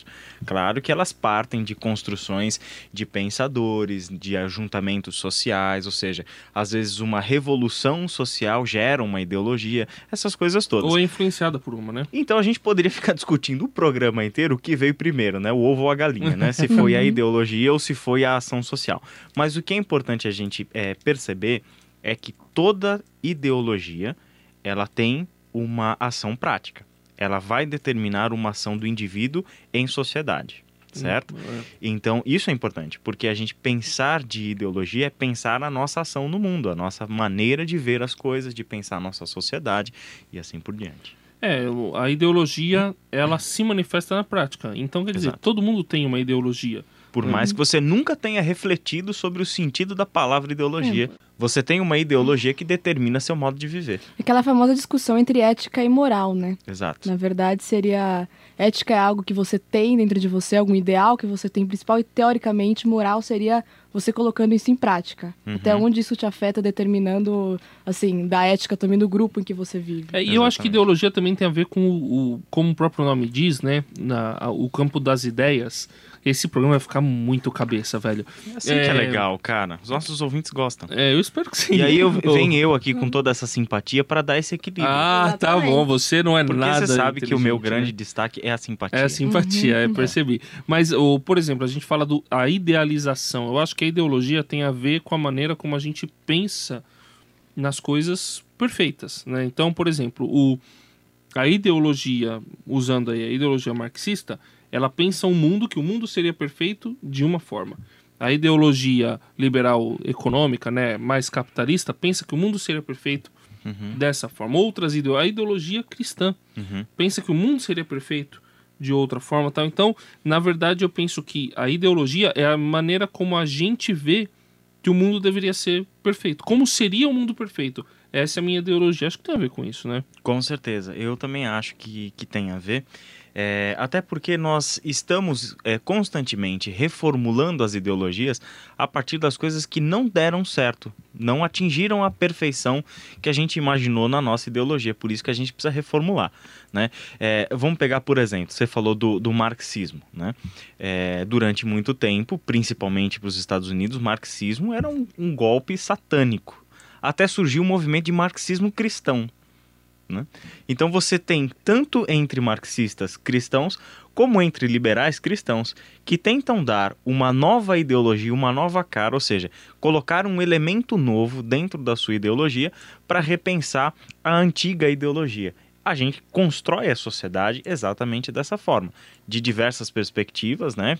Claro 0.46 0.80
que 0.80 0.90
elas 0.90 1.12
partem 1.12 1.62
de 1.62 1.74
construções 1.74 2.60
de 2.92 3.04
pensadores, 3.04 4.08
de 4.08 4.36
ajuntamentos 4.36 5.16
sociais, 5.16 5.86
ou 5.86 5.92
seja, 5.92 6.24
às 6.54 6.72
vezes 6.72 7.00
uma 7.00 7.20
revolução 7.20 8.08
social 8.08 8.64
gera 8.64 9.02
uma 9.02 9.20
ideologia, 9.20 9.86
essas 10.10 10.34
coisas 10.34 10.66
todas. 10.66 10.90
Ou 10.90 10.98
é 10.98 11.02
influenciada 11.02 11.58
por 11.58 11.74
uma, 11.74 11.92
né? 11.92 12.06
Então 12.12 12.38
a 12.38 12.42
gente 12.42 12.58
poderia 12.58 12.90
ficar 12.90 13.12
discutindo 13.12 13.64
o 13.64 13.68
programa 13.68 14.24
inteiro 14.24 14.54
o 14.54 14.58
que 14.58 14.74
veio 14.74 14.94
primeiro, 14.94 15.38
né? 15.38 15.52
O 15.52 15.58
ovo 15.58 15.82
ou 15.82 15.90
a 15.90 15.94
galinha, 15.94 16.36
né? 16.36 16.52
Se 16.52 16.68
foi 16.68 16.96
a 16.96 17.02
ideologia 17.02 17.72
ou 17.72 17.78
se 17.78 17.94
foi 17.94 18.24
a 18.24 18.36
ação 18.36 18.62
social. 18.62 19.02
Mas 19.36 19.56
o 19.56 19.62
que 19.62 19.74
é 19.74 19.76
importante 19.76 20.26
a 20.26 20.30
gente 20.30 20.66
é, 20.72 20.94
perceber 20.94 21.62
é 22.02 22.14
que 22.14 22.34
toda 22.54 23.02
ideologia 23.22 24.16
ela 24.64 24.86
tem 24.86 25.28
uma 25.52 25.96
ação 25.98 26.36
prática. 26.36 26.89
Ela 27.20 27.38
vai 27.38 27.64
determinar 27.66 28.32
uma 28.32 28.50
ação 28.50 28.76
do 28.76 28.86
indivíduo 28.86 29.44
em 29.72 29.86
sociedade, 29.86 30.64
certo? 30.92 31.36
É. 31.36 31.60
Então, 31.80 32.22
isso 32.26 32.50
é 32.50 32.52
importante, 32.52 32.98
porque 32.98 33.28
a 33.28 33.34
gente 33.34 33.54
pensar 33.54 34.24
de 34.24 34.50
ideologia 34.50 35.06
é 35.06 35.10
pensar 35.10 35.62
a 35.62 35.70
nossa 35.70 36.00
ação 36.00 36.28
no 36.28 36.38
mundo, 36.38 36.70
a 36.70 36.74
nossa 36.74 37.06
maneira 37.06 37.64
de 37.64 37.78
ver 37.78 38.02
as 38.02 38.14
coisas, 38.14 38.52
de 38.52 38.64
pensar 38.64 38.96
a 38.96 39.00
nossa 39.00 39.26
sociedade 39.26 39.92
e 40.32 40.38
assim 40.38 40.58
por 40.58 40.74
diante. 40.74 41.20
É, 41.42 41.64
a 41.94 42.10
ideologia, 42.10 42.94
ela 43.10 43.38
se 43.38 43.64
manifesta 43.64 44.14
na 44.14 44.24
prática. 44.24 44.72
Então, 44.74 45.04
quer 45.04 45.12
dizer, 45.12 45.28
Exato. 45.28 45.38
todo 45.40 45.62
mundo 45.62 45.82
tem 45.82 46.04
uma 46.04 46.18
ideologia. 46.20 46.84
Por 47.12 47.26
mais 47.26 47.52
que 47.52 47.58
você 47.58 47.80
nunca 47.80 48.14
tenha 48.14 48.40
refletido 48.40 49.12
sobre 49.12 49.42
o 49.42 49.46
sentido 49.46 49.94
da 49.94 50.06
palavra 50.06 50.52
ideologia, 50.52 51.10
você 51.38 51.62
tem 51.62 51.80
uma 51.80 51.96
ideologia 51.96 52.52
que 52.52 52.64
determina 52.64 53.18
seu 53.18 53.34
modo 53.34 53.58
de 53.58 53.66
viver. 53.66 54.00
Aquela 54.18 54.42
famosa 54.42 54.74
discussão 54.74 55.18
entre 55.18 55.40
ética 55.40 55.82
e 55.82 55.88
moral, 55.88 56.34
né? 56.34 56.56
Exato. 56.66 57.08
Na 57.08 57.16
verdade, 57.16 57.62
seria. 57.62 58.28
Ética 58.58 58.94
é 58.94 58.98
algo 58.98 59.22
que 59.22 59.32
você 59.32 59.58
tem 59.58 59.96
dentro 59.96 60.20
de 60.20 60.28
você, 60.28 60.56
algum 60.56 60.74
ideal 60.74 61.16
que 61.16 61.26
você 61.26 61.48
tem 61.48 61.66
principal, 61.66 61.98
e 61.98 62.04
teoricamente, 62.04 62.86
moral 62.86 63.22
seria 63.22 63.64
você 63.92 64.12
colocando 64.12 64.54
isso 64.54 64.70
em 64.70 64.76
prática. 64.76 65.34
Uhum. 65.46 65.54
Até 65.56 65.74
onde 65.74 66.00
isso 66.00 66.14
te 66.16 66.24
afeta, 66.26 66.62
determinando, 66.62 67.60
assim, 67.84 68.26
da 68.28 68.44
ética 68.44 68.76
também 68.76 68.98
do 68.98 69.08
grupo 69.08 69.40
em 69.40 69.42
que 69.44 69.54
você 69.54 69.78
vive. 69.78 70.06
É, 70.12 70.22
e 70.22 70.34
eu 70.34 70.44
acho 70.44 70.60
que 70.60 70.68
ideologia 70.68 71.10
também 71.10 71.34
tem 71.34 71.46
a 71.46 71.50
ver 71.50 71.66
com 71.66 71.80
o, 71.88 72.34
o- 72.34 72.42
como 72.50 72.70
o 72.70 72.74
próprio 72.74 73.04
nome 73.04 73.26
diz, 73.28 73.60
né? 73.62 73.84
Na, 73.98 74.36
a- 74.40 74.50
o 74.50 74.68
campo 74.70 75.00
das 75.00 75.24
ideias. 75.24 75.88
Esse 76.22 76.46
programa 76.48 76.74
vai 76.74 76.80
ficar 76.80 77.00
muito 77.00 77.50
cabeça, 77.50 77.98
velho. 77.98 78.26
Assim 78.54 78.74
que 78.74 78.78
é 78.80 78.86
É. 78.88 78.92
legal, 78.92 79.38
cara. 79.38 79.80
Os 79.82 79.88
nossos 79.88 80.20
ouvintes 80.20 80.50
gostam. 80.50 80.86
É, 80.92 81.14
eu 81.14 81.18
espero 81.20 81.50
que 81.50 81.56
sim. 81.56 81.76
E 81.76 81.82
aí 81.82 81.98
eu, 81.98 82.08
Oh. 82.26 82.34
vem 82.34 82.54
eu 82.56 82.74
aqui 82.74 82.92
com 82.92 83.08
toda 83.08 83.30
essa 83.30 83.46
simpatia 83.46 84.04
para 84.04 84.20
dar 84.20 84.36
esse 84.36 84.54
equilíbrio. 84.54 84.86
Ah, 84.86 85.34
tá 85.40 85.58
bom. 85.58 85.86
Você 85.86 86.22
não 86.22 86.36
é 86.36 86.44
Porque 86.44 86.60
nada. 86.60 86.86
você 86.86 86.94
sabe 86.94 87.22
que 87.22 87.34
o 87.34 87.38
meu 87.38 87.56
inteligente, 87.56 87.62
grande 87.80 87.92
né? 87.92 87.96
destaque 87.96 88.38
é 88.44 88.52
a 88.52 88.58
simpatia. 88.58 88.98
É 88.98 89.04
a 89.04 89.08
simpatia, 89.08 89.74
Uhum. 89.76 89.80
é, 89.80 89.88
percebi. 89.88 90.42
Mas, 90.66 90.92
o, 90.92 91.18
por 91.18 91.38
exemplo, 91.38 91.64
a 91.64 91.66
gente 91.68 91.86
fala 91.86 92.04
do 92.04 92.22
a 92.30 92.46
idealização. 92.50 93.46
Eu 93.48 93.58
acho 93.58 93.74
que 93.74 93.79
a 93.84 93.88
ideologia 93.88 94.42
tem 94.42 94.62
a 94.62 94.70
ver 94.70 95.00
com 95.00 95.14
a 95.14 95.18
maneira 95.18 95.56
como 95.56 95.74
a 95.74 95.78
gente 95.78 96.06
pensa 96.26 96.84
nas 97.54 97.80
coisas 97.80 98.44
perfeitas, 98.56 99.24
né? 99.26 99.44
Então, 99.44 99.72
por 99.72 99.88
exemplo, 99.88 100.26
o, 100.26 100.58
a 101.34 101.46
ideologia, 101.46 102.40
usando 102.66 103.10
aí 103.10 103.22
a 103.24 103.30
ideologia 103.30 103.74
marxista, 103.74 104.38
ela 104.70 104.88
pensa 104.88 105.26
um 105.26 105.34
mundo 105.34 105.68
que 105.68 105.78
o 105.78 105.82
mundo 105.82 106.06
seria 106.06 106.32
perfeito 106.32 106.96
de 107.02 107.24
uma 107.24 107.40
forma. 107.40 107.78
A 108.18 108.30
ideologia 108.30 109.20
liberal 109.38 109.98
econômica, 110.04 110.70
né, 110.70 110.98
mais 110.98 111.30
capitalista, 111.30 111.94
pensa 111.94 112.24
que 112.24 112.34
o 112.34 112.36
mundo 112.36 112.58
seria 112.58 112.82
perfeito 112.82 113.30
Uhum, 113.62 113.98
dessa 113.98 114.26
forma. 114.26 114.58
Outras 114.58 114.94
ideo 114.94 115.18
a 115.18 115.26
ideologia 115.26 115.82
cristã 115.82 116.34
uhum. 116.56 116.86
pensa 116.96 117.20
que 117.20 117.30
o 117.30 117.34
mundo 117.34 117.60
seria 117.60 117.84
perfeito 117.84 118.40
de 118.80 118.92
outra 118.92 119.20
forma, 119.20 119.50
tal. 119.50 119.66
Então, 119.66 119.94
na 120.24 120.38
verdade, 120.38 120.84
eu 120.84 120.88
penso 120.88 121.22
que 121.22 121.52
a 121.54 121.68
ideologia 121.68 122.32
é 122.34 122.46
a 122.46 122.56
maneira 122.56 123.06
como 123.06 123.36
a 123.36 123.44
gente 123.44 123.92
vê 123.92 124.28
que 124.82 124.88
o 124.88 124.94
mundo 124.94 125.20
deveria 125.20 125.52
ser 125.52 125.86
perfeito. 126.02 126.42
Como 126.42 126.66
seria 126.66 127.06
o 127.06 127.12
mundo 127.12 127.34
perfeito? 127.34 127.84
Essa 128.12 128.40
é 128.40 128.42
a 128.42 128.44
minha 128.44 128.58
ideologia. 128.58 129.06
Acho 129.06 129.18
que 129.18 129.24
tem 129.24 129.34
a 129.34 129.38
ver 129.38 129.50
com 129.50 129.64
isso, 129.64 129.86
né? 129.86 130.02
Com 130.22 130.40
certeza. 130.40 130.94
Eu 130.94 131.16
também 131.16 131.46
acho 131.46 131.76
que, 131.76 132.12
que 132.16 132.24
tem 132.24 132.50
a 132.50 132.58
ver. 132.58 132.84
É, 133.34 133.74
até 133.78 134.00
porque 134.00 134.36
nós 134.36 134.80
estamos 134.84 135.56
é, 135.64 135.78
constantemente 135.78 136.70
reformulando 136.70 137.62
as 137.62 137.74
ideologias 137.74 138.40
a 138.76 138.86
partir 138.86 139.18
das 139.18 139.36
coisas 139.36 139.66
que 139.66 139.80
não 139.80 140.08
deram 140.08 140.44
certo, 140.44 140.92
não 141.14 141.44
atingiram 141.44 142.04
a 142.04 142.10
perfeição 142.10 142.84
que 143.20 143.28
a 143.28 143.32
gente 143.32 143.56
imaginou 143.56 144.08
na 144.08 144.20
nossa 144.20 144.48
ideologia. 144.48 144.94
Por 144.94 145.12
isso 145.12 145.22
que 145.22 145.30
a 145.30 145.34
gente 145.34 145.52
precisa 145.52 145.70
reformular. 145.72 146.32
Né? 146.72 146.90
É, 147.18 147.48
vamos 147.50 147.78
pegar, 147.78 148.00
por 148.00 148.18
exemplo, 148.18 148.52
você 148.52 148.66
falou 148.66 148.94
do, 148.94 149.18
do 149.20 149.32
marxismo. 149.32 150.00
Né? 150.12 150.34
É, 150.78 151.24
durante 151.24 151.66
muito 151.66 151.94
tempo, 151.94 152.38
principalmente 152.38 153.20
para 153.20 153.28
os 153.28 153.36
Estados 153.36 153.68
Unidos, 153.68 153.96
o 153.96 154.00
marxismo 154.00 154.74
era 154.74 154.88
um, 154.88 155.06
um 155.18 155.34
golpe 155.34 155.76
satânico. 155.76 156.64
Até 157.02 157.26
surgiu 157.26 157.62
o 157.62 157.64
movimento 157.64 158.06
de 158.06 158.12
marxismo 158.12 158.70
cristão. 158.70 159.28
Né? 160.10 160.26
Então 160.68 160.90
você 160.90 161.18
tem 161.18 161.50
tanto 161.64 162.04
entre 162.08 162.40
marxistas 162.40 163.16
cristãos 163.16 163.78
como 164.14 164.42
entre 164.42 164.66
liberais 164.66 165.18
cristãos 165.18 165.74
que 166.04 166.18
tentam 166.18 166.64
dar 166.64 166.96
uma 167.06 167.32
nova 167.32 167.78
ideologia, 167.78 168.34
uma 168.34 168.52
nova 168.52 168.82
cara, 168.82 169.14
ou 169.14 169.20
seja, 169.20 169.50
colocar 169.78 170.26
um 170.26 170.42
elemento 170.42 170.98
novo 170.98 171.42
dentro 171.42 171.82
da 171.82 171.94
sua 171.94 172.16
ideologia 172.16 172.72
para 173.06 173.20
repensar 173.20 173.94
a 174.22 174.36
antiga 174.36 174.90
ideologia. 174.90 175.54
A 175.84 175.94
gente 175.94 176.22
constrói 176.30 176.90
a 176.90 176.96
sociedade 176.96 177.62
exatamente 177.64 178.30
dessa 178.30 178.58
forma, 178.58 178.92
de 179.26 179.40
diversas 179.40 179.90
perspectivas, 179.90 180.76
né? 180.76 180.98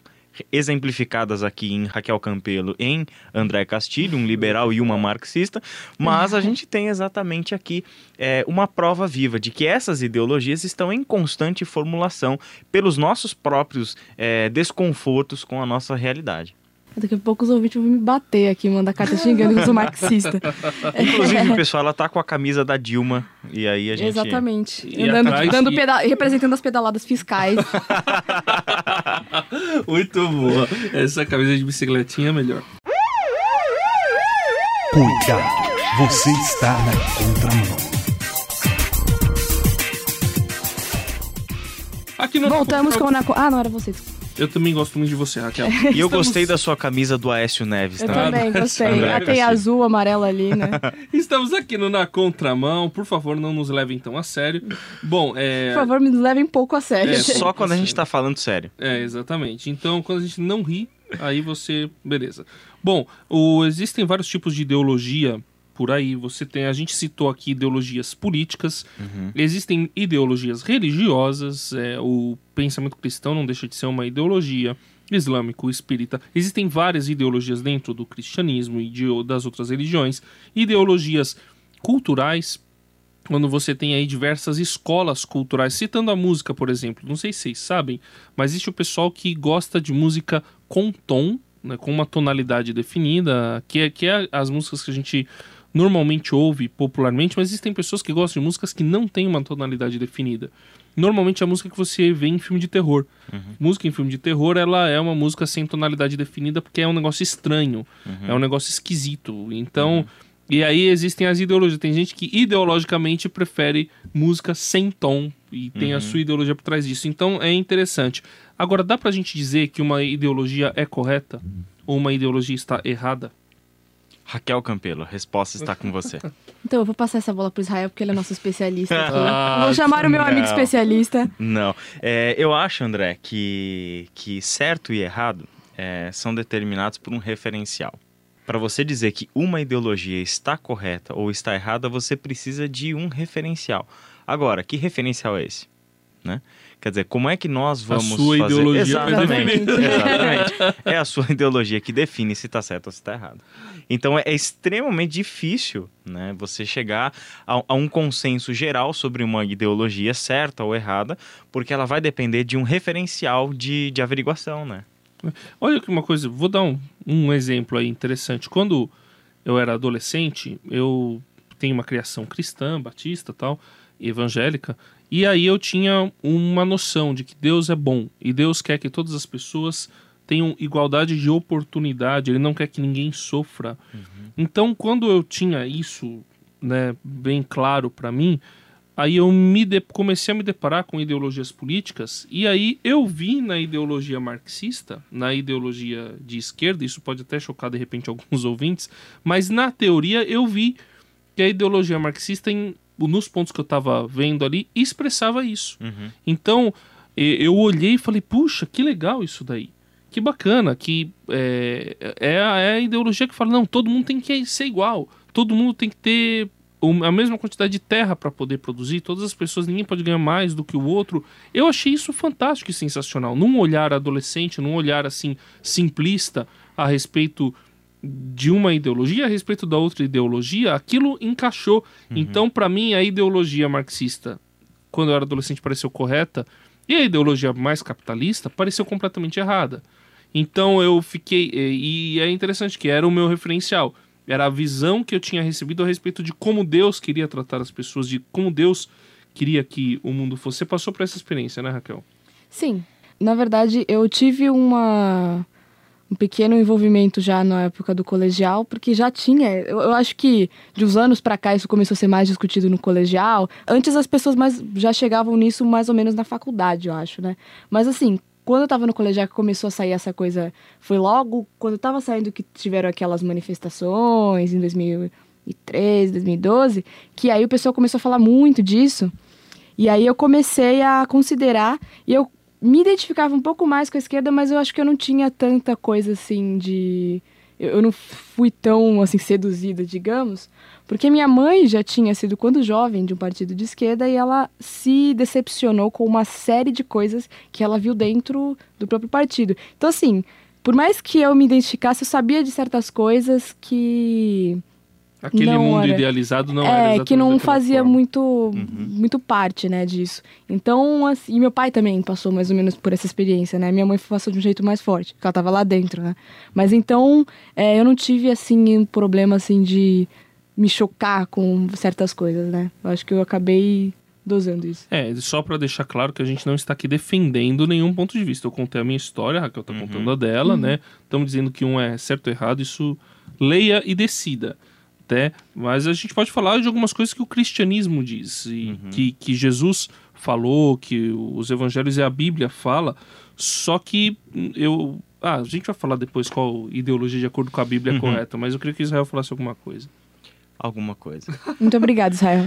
exemplificadas 0.53 1.43
aqui 1.43 1.73
em 1.73 1.87
Raquel 1.87 2.19
Campelo, 2.21 2.75
em 2.79 3.05
André 3.35 3.65
Castilho, 3.65 4.17
um 4.17 4.27
liberal 4.27 4.73
e 4.73 4.81
uma 4.81 4.97
marxista, 4.97 5.63
mas 5.99 6.33
a 6.33 6.41
gente 6.41 6.67
tem 6.67 6.89
exatamente 6.89 7.55
aqui 7.55 7.85
é, 8.19 8.45
uma 8.47 8.67
prova 8.67 9.07
viva 9.07 9.41
de 9.41 9.51
que 9.51 9.67
essas 9.67 10.03
ideologias 10.03 10.65
estão 10.65 10.93
em 10.93 11.03
constante 11.03 11.65
formulação 11.65 12.39
pelos 12.71 12.97
nossos 12.97 13.35
próprios 13.35 13.97
é, 14.17 14.49
desconfortos 14.49 15.45
com 15.45 15.63
a 15.63 15.67
nossa 15.67 15.95
realidade. 15.97 16.55
Daqui 16.97 17.14
a 17.14 17.18
pouco 17.18 17.44
os 17.44 17.50
ouvintes 17.50 17.80
vão 17.80 17.90
me 17.90 17.99
bater 17.99 18.49
aqui, 18.49 18.68
mandar 18.68 18.92
carta 18.92 19.16
xingando 19.16 19.54
que 19.54 19.61
eu 19.61 19.64
sou 19.64 19.75
marxista. 19.75 20.40
Inclusive, 20.99 21.54
pessoal, 21.54 21.82
ela 21.85 21.92
tá 21.92 22.09
com 22.09 22.18
a 22.18 22.25
camisa 22.25 22.64
da 22.64 22.76
Dilma 22.76 23.25
e 23.52 23.66
aí 23.66 23.90
a 23.90 23.97
gente... 23.97 24.09
Exatamente. 24.09 24.88
E 24.88 25.09
Andando, 25.09 25.28
atrás, 25.28 25.50
dando 25.50 25.73
e... 25.73 25.76
peda... 25.76 25.99
representando 25.99 26.52
as 26.52 26.61
pedaladas 26.61 27.04
fiscais. 27.04 27.59
Muito 29.87 30.28
boa. 30.28 30.68
Essa 30.92 31.25
camisa 31.25 31.56
de 31.56 31.64
bicicletinha 31.64 32.30
é 32.30 32.32
melhor. 32.32 32.62
Cuidado, 34.92 35.99
você 35.99 36.30
está 36.32 36.73
na 36.73 36.92
contramão. 37.16 37.90
Aqui 42.18 42.38
no 42.38 42.49
Voltamos 42.49 42.97
com 42.97 43.06
a... 43.06 43.23
Ah, 43.37 43.50
não, 43.50 43.61
era 43.61 43.68
você, 43.68 43.92
desculpa. 43.92 44.20
Eu 44.39 44.49
também 44.49 44.73
gosto 44.73 44.99
muito 44.99 45.09
de 45.09 45.15
você, 45.15 45.41
Raquel. 45.41 45.67
É, 45.67 45.93
e 45.95 46.01
eu 46.01 46.09
gostei 46.09 46.47
da 46.47 46.57
sua 46.57 46.77
camisa 46.77 47.19
do 47.19 47.31
Aécio 47.31 47.67
Neves. 47.67 48.01
Eu 48.01 48.07
tá? 48.07 48.25
também 48.25 48.53
gostei. 48.53 49.05
Ah, 49.05 49.21
tem 49.21 49.43
azul, 49.43 49.83
amarelo 49.83 50.25
ali, 50.25 50.55
né? 50.55 50.71
Estamos 51.13 51.53
aqui 51.53 51.77
no 51.77 51.89
Na 51.89 52.07
Contramão. 52.07 52.89
Por 52.89 53.05
favor, 53.05 53.37
não 53.37 53.53
nos 53.53 53.69
levem 53.69 53.99
tão 53.99 54.17
a 54.17 54.23
sério. 54.23 54.63
Bom, 55.03 55.35
é... 55.37 55.73
Por 55.75 55.81
favor, 55.81 56.01
me 56.01 56.11
levem 56.11 56.47
pouco 56.47 56.77
a 56.77 56.81
sério. 56.81 57.13
É, 57.13 57.19
só 57.19 57.53
quando 57.53 57.73
a 57.73 57.77
gente 57.77 57.95
tá 57.95 58.07
falando 58.07 58.39
sério. 58.39 58.71
É, 58.79 59.01
exatamente. 59.01 59.71
Então, 59.71 60.03
quando 60.03 60.19
a 60.19 60.23
gente 60.23 60.41
não 60.41 60.63
ri, 60.63 60.89
aí 61.19 61.41
você... 61.41 61.91
Beleza. 62.05 62.47
Bom, 62.83 63.07
o... 63.29 63.65
existem 63.65 64.05
vários 64.05 64.27
tipos 64.27 64.55
de 64.55 64.63
ideologia 64.63 65.43
por 65.81 65.91
aí. 65.91 66.15
Você 66.15 66.45
tem, 66.45 66.67
a 66.67 66.75
gente 66.75 66.95
citou 66.95 67.31
aqui 67.31 67.53
ideologias 67.53 68.13
políticas, 68.13 68.85
uhum. 68.99 69.33
existem 69.35 69.91
ideologias 69.97 70.61
religiosas, 70.61 71.73
é, 71.73 71.99
o 71.99 72.37
pensamento 72.55 72.99
cristão 72.99 73.35
não 73.35 73.47
deixa 73.47 73.67
de 73.67 73.75
ser 73.75 73.87
uma 73.87 74.05
ideologia 74.05 74.77
islâmico, 75.11 75.71
espírita. 75.71 76.21
Existem 76.35 76.69
várias 76.69 77.09
ideologias 77.09 77.63
dentro 77.63 77.95
do 77.95 78.05
cristianismo 78.05 78.79
e 78.79 78.91
de, 78.91 79.07
das 79.25 79.47
outras 79.47 79.71
religiões, 79.71 80.21
ideologias 80.55 81.35
culturais, 81.81 82.63
quando 83.27 83.49
você 83.49 83.75
tem 83.75 83.95
aí 83.95 84.05
diversas 84.05 84.59
escolas 84.59 85.25
culturais, 85.25 85.73
citando 85.73 86.11
a 86.11 86.17
música, 86.17 86.53
por 86.53 86.69
exemplo. 86.69 87.09
Não 87.09 87.17
sei 87.17 87.33
se 87.33 87.39
vocês 87.39 87.59
sabem, 87.59 87.99
mas 88.37 88.51
existe 88.51 88.69
o 88.69 88.73
pessoal 88.75 89.11
que 89.11 89.35
gosta 89.35 89.81
de 89.81 89.95
música 89.95 90.45
com 90.69 90.93
tom, 90.93 91.39
né, 91.63 91.77
com 91.77 91.91
uma 91.91 92.07
tonalidade 92.07 92.73
definida, 92.73 93.63
que 93.69 93.81
é, 93.81 93.91
que 93.91 94.07
é 94.07 94.29
as 94.33 94.51
músicas 94.51 94.83
que 94.83 94.91
a 94.91 94.95
gente 94.95 95.29
normalmente 95.73 96.35
ouve 96.35 96.69
popularmente, 96.69 97.37
mas 97.37 97.49
existem 97.49 97.73
pessoas 97.73 98.03
que 98.03 98.12
gostam 98.12 98.41
de 98.41 98.47
músicas 98.47 98.73
que 98.73 98.83
não 98.83 99.07
têm 99.07 99.27
uma 99.27 99.43
tonalidade 99.43 99.99
definida. 99.99 100.50
Normalmente 100.97 101.43
é 101.43 101.45
a 101.45 101.47
música 101.47 101.71
que 101.71 101.77
você 101.77 102.12
vê 102.12 102.27
em 102.27 102.39
filme 102.39 102.61
de 102.61 102.67
terror. 102.67 103.07
Uhum. 103.33 103.41
Música 103.59 103.87
em 103.87 103.93
filme 103.93 104.11
de 104.11 104.19
terror, 104.19 104.57
ela 104.57 104.89
é 104.89 104.99
uma 104.99 105.15
música 105.15 105.47
sem 105.47 105.67
tonalidade 105.67 106.17
definida 106.17 106.61
porque 106.61 106.81
é 106.81 106.89
um 106.89 106.93
negócio 106.93 107.23
estranho, 107.23 107.87
uhum. 108.05 108.29
é 108.29 108.35
um 108.35 108.39
negócio 108.39 108.71
esquisito. 108.71 109.49
Então, 109.53 109.99
uhum. 109.99 110.05
e 110.50 110.65
aí 110.65 110.87
existem 110.87 111.27
as 111.27 111.39
ideologias. 111.39 111.79
Tem 111.79 111.93
gente 111.93 112.15
que 112.15 112.29
ideologicamente 112.33 113.29
prefere 113.29 113.89
música 114.12 114.55
sem 114.55 114.91
tom 114.91 115.31
e 115.53 115.71
tem 115.71 115.93
a 115.93 115.97
uhum. 115.97 116.00
sua 116.00 116.21
ideologia 116.21 116.55
por 116.55 116.62
trás 116.62 116.87
disso. 116.87 117.07
Então 117.07 117.41
é 117.41 117.53
interessante. 117.53 118.23
Agora, 118.59 118.83
dá 118.83 118.99
pra 118.99 119.11
gente 119.11 119.39
dizer 119.39 119.69
que 119.69 119.81
uma 119.81 120.03
ideologia 120.03 120.73
é 120.75 120.85
correta 120.85 121.41
ou 121.87 121.97
uma 121.97 122.12
ideologia 122.12 122.55
está 122.55 122.81
errada? 122.85 123.33
Raquel 124.25 124.62
Campelo, 124.62 125.03
a 125.03 125.07
resposta 125.07 125.57
está 125.57 125.75
com 125.75 125.91
você. 125.91 126.19
Então, 126.62 126.81
eu 126.81 126.85
vou 126.85 126.95
passar 126.95 127.17
essa 127.17 127.33
bola 127.33 127.50
para 127.50 127.62
Israel, 127.62 127.89
porque 127.89 128.05
ele 128.05 128.11
é 128.11 128.15
nosso 128.15 128.35
especialista 128.35 128.95
aqui. 128.95 129.17
ah, 129.17 129.62
vou 129.65 129.73
chamar 129.73 130.05
o 130.05 130.11
meu 130.11 130.21
não. 130.21 130.29
amigo 130.29 130.47
especialista. 130.47 131.29
Não. 131.39 131.75
É, 132.03 132.35
eu 132.37 132.53
acho, 132.53 132.85
André, 132.85 133.17
que, 133.23 134.11
que 134.15 134.43
certo 134.43 134.93
e 134.93 135.00
errado 135.00 135.49
é, 135.77 136.11
são 136.12 136.35
determinados 136.35 136.99
por 136.99 137.15
um 137.15 137.19
referencial. 137.19 137.95
Para 138.45 138.59
você 138.59 138.85
dizer 138.85 139.12
que 139.12 139.27
uma 139.35 139.62
ideologia 139.62 140.21
está 140.21 140.59
correta 140.59 141.15
ou 141.15 141.31
está 141.31 141.55
errada, 141.55 141.89
você 141.89 142.15
precisa 142.15 142.69
de 142.69 142.95
um 142.95 143.09
referencial. 143.09 143.89
Agora, 144.27 144.62
que 144.62 144.77
referencial 144.77 145.39
é 145.39 145.45
esse? 145.45 145.67
Né? 146.23 146.43
Quer 146.81 146.91
dizer, 146.91 147.05
como 147.05 147.29
é 147.29 147.37
que 147.37 147.47
nós 147.47 147.83
vamos 147.83 148.13
a 148.13 148.17
sua 148.17 148.39
fazer... 148.39 148.55
ideologia 148.55 148.83
exatamente, 148.83 149.71
exatamente. 149.71 150.53
É 150.85 150.97
a 150.97 151.05
sua 151.05 151.27
ideologia 151.29 151.81
que 151.81 151.93
define 151.93 152.35
se 152.35 152.47
está 152.47 152.63
certo 152.63 152.87
ou 152.87 152.93
se 152.93 152.99
está 152.99 153.13
errado. 153.13 153.41
Então 153.89 154.19
é, 154.19 154.23
é, 154.25 154.33
extremamente 154.33 155.13
difícil 155.13 155.91
né, 156.05 156.35
você 156.39 156.65
chegar 156.65 157.13
a, 157.47 157.63
a, 157.69 157.75
um 157.75 157.89
consenso 157.89 158.55
geral 158.55 158.95
sobre 158.95 159.23
uma 159.23 159.45
ideologia 159.45 160.15
certa 160.15 160.65
ou 160.65 160.75
errada, 160.75 161.19
porque 161.53 161.75
ela 161.75 161.85
vai 161.85 162.01
depender 162.01 162.45
de 162.45 162.57
um 162.57 162.63
referencial 162.63 163.53
de, 163.53 163.91
de 163.91 164.01
averiguação, 164.01 164.65
né? 164.65 164.85
Olha 165.61 165.81
que 165.81 165.89
uma 165.91 166.03
coisa, 166.03 166.29
vou 166.29 166.49
dar 166.49 166.63
um, 166.63 166.79
um 167.07 167.33
exemplo 167.33 167.77
aí 167.77 167.87
interessante. 167.87 168.49
Quando 168.49 168.89
eu 169.45 169.59
era 169.59 169.75
adolescente, 169.75 170.59
eu 170.71 171.21
tenho 171.59 171.75
uma 171.75 171.85
criação 171.85 172.25
cristã, 172.25 172.81
batista 172.81 173.35
tal, 173.35 173.61
evangélica, 174.01 174.79
e 175.11 175.26
aí 175.26 175.45
eu 175.45 175.59
tinha 175.59 176.12
uma 176.23 176.64
noção 176.64 177.12
de 177.12 177.25
que 177.25 177.35
Deus 177.40 177.69
é 177.69 177.75
bom 177.75 178.09
e 178.21 178.33
Deus 178.33 178.62
quer 178.62 178.79
que 178.79 178.88
todas 178.88 179.14
as 179.14 179.26
pessoas 179.26 179.90
tenham 180.26 180.55
igualdade 180.61 181.21
de 181.21 181.29
oportunidade, 181.29 182.31
ele 182.31 182.38
não 182.38 182.55
quer 182.55 182.69
que 182.69 182.81
ninguém 182.81 183.11
sofra. 183.11 183.76
Uhum. 183.93 184.31
Então, 184.38 184.73
quando 184.73 185.11
eu 185.11 185.25
tinha 185.25 185.67
isso 185.67 186.23
né, 186.62 186.95
bem 187.02 187.43
claro 187.43 187.90
para 187.90 188.12
mim, 188.12 188.38
aí 188.97 189.17
eu 189.17 189.33
me 189.33 189.67
comecei 189.93 190.31
a 190.31 190.37
me 190.37 190.45
deparar 190.45 190.85
com 190.85 191.00
ideologias 191.00 191.50
políticas 191.50 192.29
e 192.31 192.47
aí 192.47 192.79
eu 192.85 193.07
vi 193.07 193.40
na 193.40 193.59
ideologia 193.59 194.21
marxista, 194.21 195.02
na 195.11 195.35
ideologia 195.35 196.14
de 196.21 196.38
esquerda, 196.38 196.85
isso 196.85 197.00
pode 197.00 197.23
até 197.23 197.40
chocar 197.40 197.69
de 197.69 197.79
repente 197.79 198.09
alguns 198.11 198.45
ouvintes, 198.45 198.88
mas 199.25 199.49
na 199.50 199.73
teoria 199.73 200.23
eu 200.23 200.47
vi 200.47 200.76
que 201.35 201.43
a 201.43 201.49
ideologia 201.49 201.99
marxista, 201.99 202.50
em... 202.50 202.75
nos 203.09 203.28
pontos 203.28 203.52
que 203.52 203.61
eu 203.61 203.64
estava 203.64 204.07
vendo 204.07 204.45
ali, 204.45 204.69
expressava 204.75 205.45
isso. 205.45 205.78
Uhum. 205.80 206.11
Então 206.26 206.75
eu 207.16 207.57
olhei 207.57 207.95
e 207.95 207.99
falei, 207.99 208.21
puxa, 208.21 208.66
que 208.66 208.83
legal 208.83 209.23
isso 209.23 209.45
daí 209.45 209.71
que 210.11 210.21
bacana, 210.21 210.75
que 210.75 211.11
é, 211.28 211.97
é, 212.19 212.42
a, 212.42 212.59
é 212.59 212.73
a 212.73 212.80
ideologia 212.80 213.28
que 213.28 213.35
fala, 213.35 213.52
não, 213.52 213.64
todo 213.64 213.88
mundo 213.88 214.07
tem 214.07 214.21
que 214.21 214.45
ser 214.45 214.64
igual, 214.64 215.09
todo 215.33 215.54
mundo 215.54 215.73
tem 215.73 215.88
que 215.88 215.97
ter 215.97 216.50
a 217.02 217.12
mesma 217.12 217.37
quantidade 217.37 217.73
de 217.73 217.78
terra 217.78 218.16
para 218.16 218.30
poder 218.30 218.59
produzir, 218.59 219.00
todas 219.02 219.23
as 219.23 219.35
pessoas, 219.35 219.66
ninguém 219.66 219.85
pode 219.85 220.02
ganhar 220.02 220.19
mais 220.19 220.54
do 220.54 220.64
que 220.64 220.76
o 220.76 220.85
outro. 220.85 221.23
Eu 221.52 221.66
achei 221.66 221.92
isso 221.92 222.11
fantástico 222.11 222.71
e 222.71 222.75
sensacional. 222.75 223.37
Num 223.37 223.59
olhar 223.59 223.92
adolescente, 223.92 224.62
num 224.62 224.75
olhar 224.75 225.07
assim 225.07 225.37
simplista 225.62 226.49
a 226.75 226.87
respeito 226.87 227.54
de 228.02 228.50
uma 228.50 228.73
ideologia, 228.73 229.26
a 229.26 229.28
respeito 229.28 229.66
da 229.66 229.76
outra 229.76 230.04
ideologia, 230.04 230.75
aquilo 230.75 231.19
encaixou. 231.21 231.85
Uhum. 232.11 232.16
Então, 232.16 232.49
para 232.49 232.69
mim, 232.69 232.95
a 232.95 233.02
ideologia 233.02 233.69
marxista, 233.69 234.40
quando 234.90 235.11
eu 235.11 235.16
era 235.16 235.25
adolescente, 235.25 235.61
pareceu 235.61 235.90
correta, 235.90 236.47
e 236.88 236.95
a 236.97 237.04
ideologia 237.04 237.52
mais 237.52 237.83
capitalista 237.83 238.50
pareceu 238.50 238.85
completamente 238.85 239.38
errada. 239.38 239.83
Então 240.35 240.83
eu 240.83 241.00
fiquei. 241.02 241.50
E 241.52 242.21
é 242.21 242.30
interessante 242.30 242.78
que 242.78 242.88
era 242.88 243.07
o 243.07 243.11
meu 243.11 243.28
referencial. 243.28 243.95
Era 244.26 244.47
a 244.47 244.50
visão 244.50 245.02
que 245.02 245.14
eu 245.14 245.21
tinha 245.21 245.42
recebido 245.42 245.83
a 245.83 245.87
respeito 245.87 246.23
de 246.23 246.33
como 246.33 246.64
Deus 246.64 247.00
queria 247.00 247.26
tratar 247.28 247.61
as 247.61 247.71
pessoas, 247.71 248.09
de 248.09 248.21
como 248.30 248.50
Deus 248.50 248.88
queria 249.35 249.62
que 249.62 250.00
o 250.02 250.12
mundo 250.12 250.37
fosse. 250.37 250.59
Você 250.59 250.64
passou 250.64 250.92
por 250.92 251.02
essa 251.02 251.16
experiência, 251.16 251.62
né, 251.62 251.71
Raquel? 251.71 252.04
Sim. 252.49 252.85
Na 253.19 253.35
verdade, 253.35 253.85
eu 253.87 254.09
tive 254.09 254.49
uma 254.49 255.45
um 256.11 256.14
pequeno 256.17 256.57
envolvimento 256.57 257.21
já 257.21 257.45
na 257.45 257.62
época 257.64 257.95
do 257.95 258.02
colegial, 258.02 258.64
porque 258.64 258.95
já 258.95 259.11
tinha. 259.11 259.49
Eu, 259.61 259.81
eu 259.81 259.93
acho 259.93 260.17
que 260.17 260.50
de 260.75 260.85
uns 260.85 260.97
anos 260.97 261.21
para 261.21 261.38
cá 261.38 261.55
isso 261.55 261.69
começou 261.69 261.95
a 261.95 261.97
ser 261.97 262.09
mais 262.09 262.26
discutido 262.26 262.69
no 262.69 262.79
colegial. 262.79 263.49
Antes 263.67 263.95
as 263.95 264.07
pessoas 264.07 264.35
mais 264.35 264.62
já 264.75 264.93
chegavam 264.93 265.37
nisso 265.37 265.64
mais 265.64 265.88
ou 265.88 265.95
menos 265.95 266.14
na 266.14 266.25
faculdade, 266.25 266.88
eu 266.88 266.95
acho, 266.95 267.23
né? 267.23 267.37
Mas 267.71 267.87
assim, 267.87 268.19
quando 268.45 268.62
eu 268.62 268.69
tava 268.69 268.87
no 268.87 268.93
colegial 268.93 269.29
que 269.29 269.35
começou 269.35 269.69
a 269.69 269.71
sair 269.71 269.93
essa 269.93 270.12
coisa, 270.12 270.52
foi 270.81 270.99
logo 270.99 271.47
quando 271.59 271.75
eu 271.75 271.79
tava 271.79 272.00
saindo 272.00 272.33
que 272.33 272.45
tiveram 272.55 272.88
aquelas 272.88 273.23
manifestações 273.23 274.52
em 274.52 274.59
2013, 274.59 276.12
2012, 276.12 276.85
que 277.14 277.31
aí 277.31 277.45
o 277.45 277.49
pessoal 277.49 277.73
começou 277.73 277.99
a 277.99 278.00
falar 278.00 278.19
muito 278.19 278.61
disso. 278.61 279.12
E 279.79 279.88
aí 279.88 280.05
eu 280.05 280.14
comecei 280.14 280.83
a 280.83 281.07
considerar 281.07 281.79
e 282.05 282.12
eu 282.12 282.29
me 282.61 282.81
identificava 282.81 283.35
um 283.35 283.40
pouco 283.40 283.67
mais 283.67 283.88
com 283.88 283.97
a 283.97 284.00
esquerda, 284.00 284.31
mas 284.31 284.50
eu 284.50 284.59
acho 284.59 284.75
que 284.75 284.81
eu 284.81 284.85
não 284.85 284.97
tinha 284.97 285.31
tanta 285.31 285.76
coisa 285.76 286.12
assim 286.12 286.59
de. 286.59 287.23
Eu, 287.59 287.83
não 287.83 287.93
fui 287.93 288.50
tão 288.50 289.02
assim 289.02 289.19
seduzida, 289.19 289.85
digamos, 289.85 290.49
porque 290.87 291.11
minha 291.11 291.29
mãe 291.29 291.67
já 291.67 291.83
tinha 291.83 292.14
sido, 292.14 292.35
quando 292.35 292.62
jovem, 292.62 293.05
de 293.05 293.12
um 293.12 293.19
partido 293.19 293.55
de 293.55 293.64
esquerda 293.64 294.09
e 294.09 294.17
ela 294.17 294.49
se 294.59 295.12
decepcionou 295.12 295.90
com 295.90 296.05
uma 296.07 296.25
série 296.25 296.73
de 296.73 296.83
coisas 296.83 297.29
que 297.52 297.62
ela 297.62 297.79
viu 297.79 297.95
dentro 297.95 298.57
do 298.79 298.87
próprio 298.87 299.11
partido. 299.11 299.55
Então, 299.76 299.90
assim, 299.90 300.25
por 300.62 300.75
mais 300.75 301.02
que 301.02 301.21
eu 301.21 301.35
me 301.35 301.45
identificasse, 301.45 302.02
eu 302.02 302.09
sabia 302.09 302.43
de 302.43 302.50
certas 302.50 302.88
coisas 302.88 303.55
que 303.61 304.59
Aquele 305.23 305.47
Não 305.47 305.62
mundo 305.62 305.83
era. 305.83 305.93
idealizado 305.93 306.53
não 306.53 306.62
era 306.62 306.71
é, 306.71 306.81
exatamente 306.81 307.09
que 307.09 307.17
não 307.17 307.39
fazia 307.39 307.79
forma. 307.79 307.93
muito, 307.93 308.50
muito 308.55 309.19
parte, 309.19 309.69
né, 309.69 309.85
disso. 309.85 310.23
Então, 310.49 311.07
assim, 311.07 311.37
e 311.37 311.41
meu 311.41 311.50
pai 311.50 311.71
também 311.71 312.00
passou 312.00 312.33
mais 312.33 312.50
ou 312.50 312.57
menos 312.57 312.75
por 312.75 312.93
essa 312.93 313.05
experiência, 313.05 313.59
né? 313.59 313.71
Minha 313.71 313.85
mãe 313.85 313.99
passou 313.99 314.33
de 314.33 314.39
um 314.39 314.43
jeito 314.43 314.65
mais 314.65 314.81
forte, 314.81 315.12
porque 315.12 315.27
ela 315.27 315.33
tava 315.33 315.50
lá 315.50 315.62
dentro, 315.62 316.03
né? 316.03 316.17
Mas 316.55 316.73
então, 316.73 317.27
é, 317.55 317.79
eu 317.79 317.85
não 317.85 317.95
tive, 317.95 318.31
assim, 318.31 318.79
um 318.79 318.87
problema, 318.87 319.37
assim, 319.37 319.62
de 319.62 320.09
me 320.57 320.69
chocar 320.69 321.27
com 321.27 321.69
certas 321.75 322.12
coisas, 322.12 322.50
né? 322.50 322.71
Eu 322.83 322.91
acho 322.91 323.05
que 323.05 323.12
eu 323.12 323.21
acabei 323.21 323.93
dosando 324.25 324.67
isso. 324.67 324.87
É, 324.91 325.15
só 325.17 325.43
pra 325.43 325.57
deixar 325.57 325.85
claro 325.85 326.12
que 326.12 326.23
a 326.23 326.25
gente 326.25 326.47
não 326.47 326.55
está 326.55 326.73
aqui 326.73 326.87
defendendo 326.87 327.67
nenhum 327.67 327.93
ponto 327.93 328.17
de 328.17 328.25
vista. 328.25 328.47
Eu 328.47 328.53
contei 328.53 328.81
a 328.81 328.85
minha 328.85 328.97
história, 328.97 329.39
a 329.39 329.43
Raquel 329.43 329.62
tá 329.62 329.75
contando 329.75 330.11
a 330.11 330.17
dela, 330.17 330.57
né? 330.57 330.81
Estamos 331.05 331.27
dizendo 331.27 331.50
que 331.50 331.65
um 331.65 331.81
é 331.81 331.99
certo 331.99 332.29
ou 332.29 332.33
errado, 332.33 332.61
isso 332.62 332.97
leia 333.39 333.83
e 333.85 333.95
decida. 333.95 334.57
Até, 335.11 335.33
mas 335.52 335.88
a 335.88 335.93
gente 335.93 336.14
pode 336.14 336.31
falar 336.31 336.61
de 336.61 336.69
algumas 336.69 336.93
coisas 336.93 337.12
que 337.12 337.21
o 337.21 337.26
cristianismo 337.26 338.05
diz, 338.05 338.47
e 338.47 338.79
que, 338.93 339.11
que 339.11 339.35
Jesus 339.35 339.88
falou, 340.14 340.79
que 340.79 341.11
os 341.11 341.50
evangelhos 341.50 341.97
e 341.97 342.02
a 342.02 342.09
Bíblia 342.09 342.49
fala, 342.49 342.95
só 343.37 343.76
que 343.76 344.17
eu. 344.55 345.00
Ah, 345.21 345.37
a 345.37 345.45
gente 345.45 345.67
vai 345.67 345.75
falar 345.75 345.97
depois 345.97 346.31
qual 346.31 346.69
ideologia 346.71 347.19
de 347.19 347.26
acordo 347.26 347.50
com 347.50 347.61
a 347.61 347.64
Bíblia 347.64 347.97
é 347.97 347.99
correta, 347.99 348.38
mas 348.38 348.55
eu 348.55 348.61
queria 348.61 348.73
que 348.73 348.85
Israel 348.85 349.05
falasse 349.05 349.33
alguma 349.33 349.55
coisa. 349.57 349.88
Alguma 350.57 350.95
coisa. 350.95 351.26
Muito 351.59 351.76
obrigada, 351.76 352.14
Israel. 352.14 352.45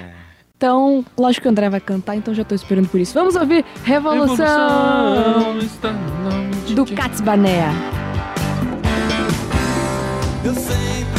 então, 0.56 1.04
lógico 1.18 1.42
que 1.42 1.48
o 1.48 1.50
André 1.50 1.68
vai 1.68 1.80
cantar, 1.80 2.16
então 2.16 2.32
já 2.32 2.44
tô 2.44 2.54
esperando 2.54 2.88
por 2.88 2.98
isso. 2.98 3.12
Vamos 3.12 3.36
ouvir 3.36 3.62
Revolução, 3.84 5.58
está 5.58 5.92
no 5.92 6.30
nome 6.30 6.54
de 6.66 6.74
do. 6.74 6.86
Cats 6.86 7.20
Banea. 7.20 7.68
Eu 10.42 10.54
sempre 10.54 11.15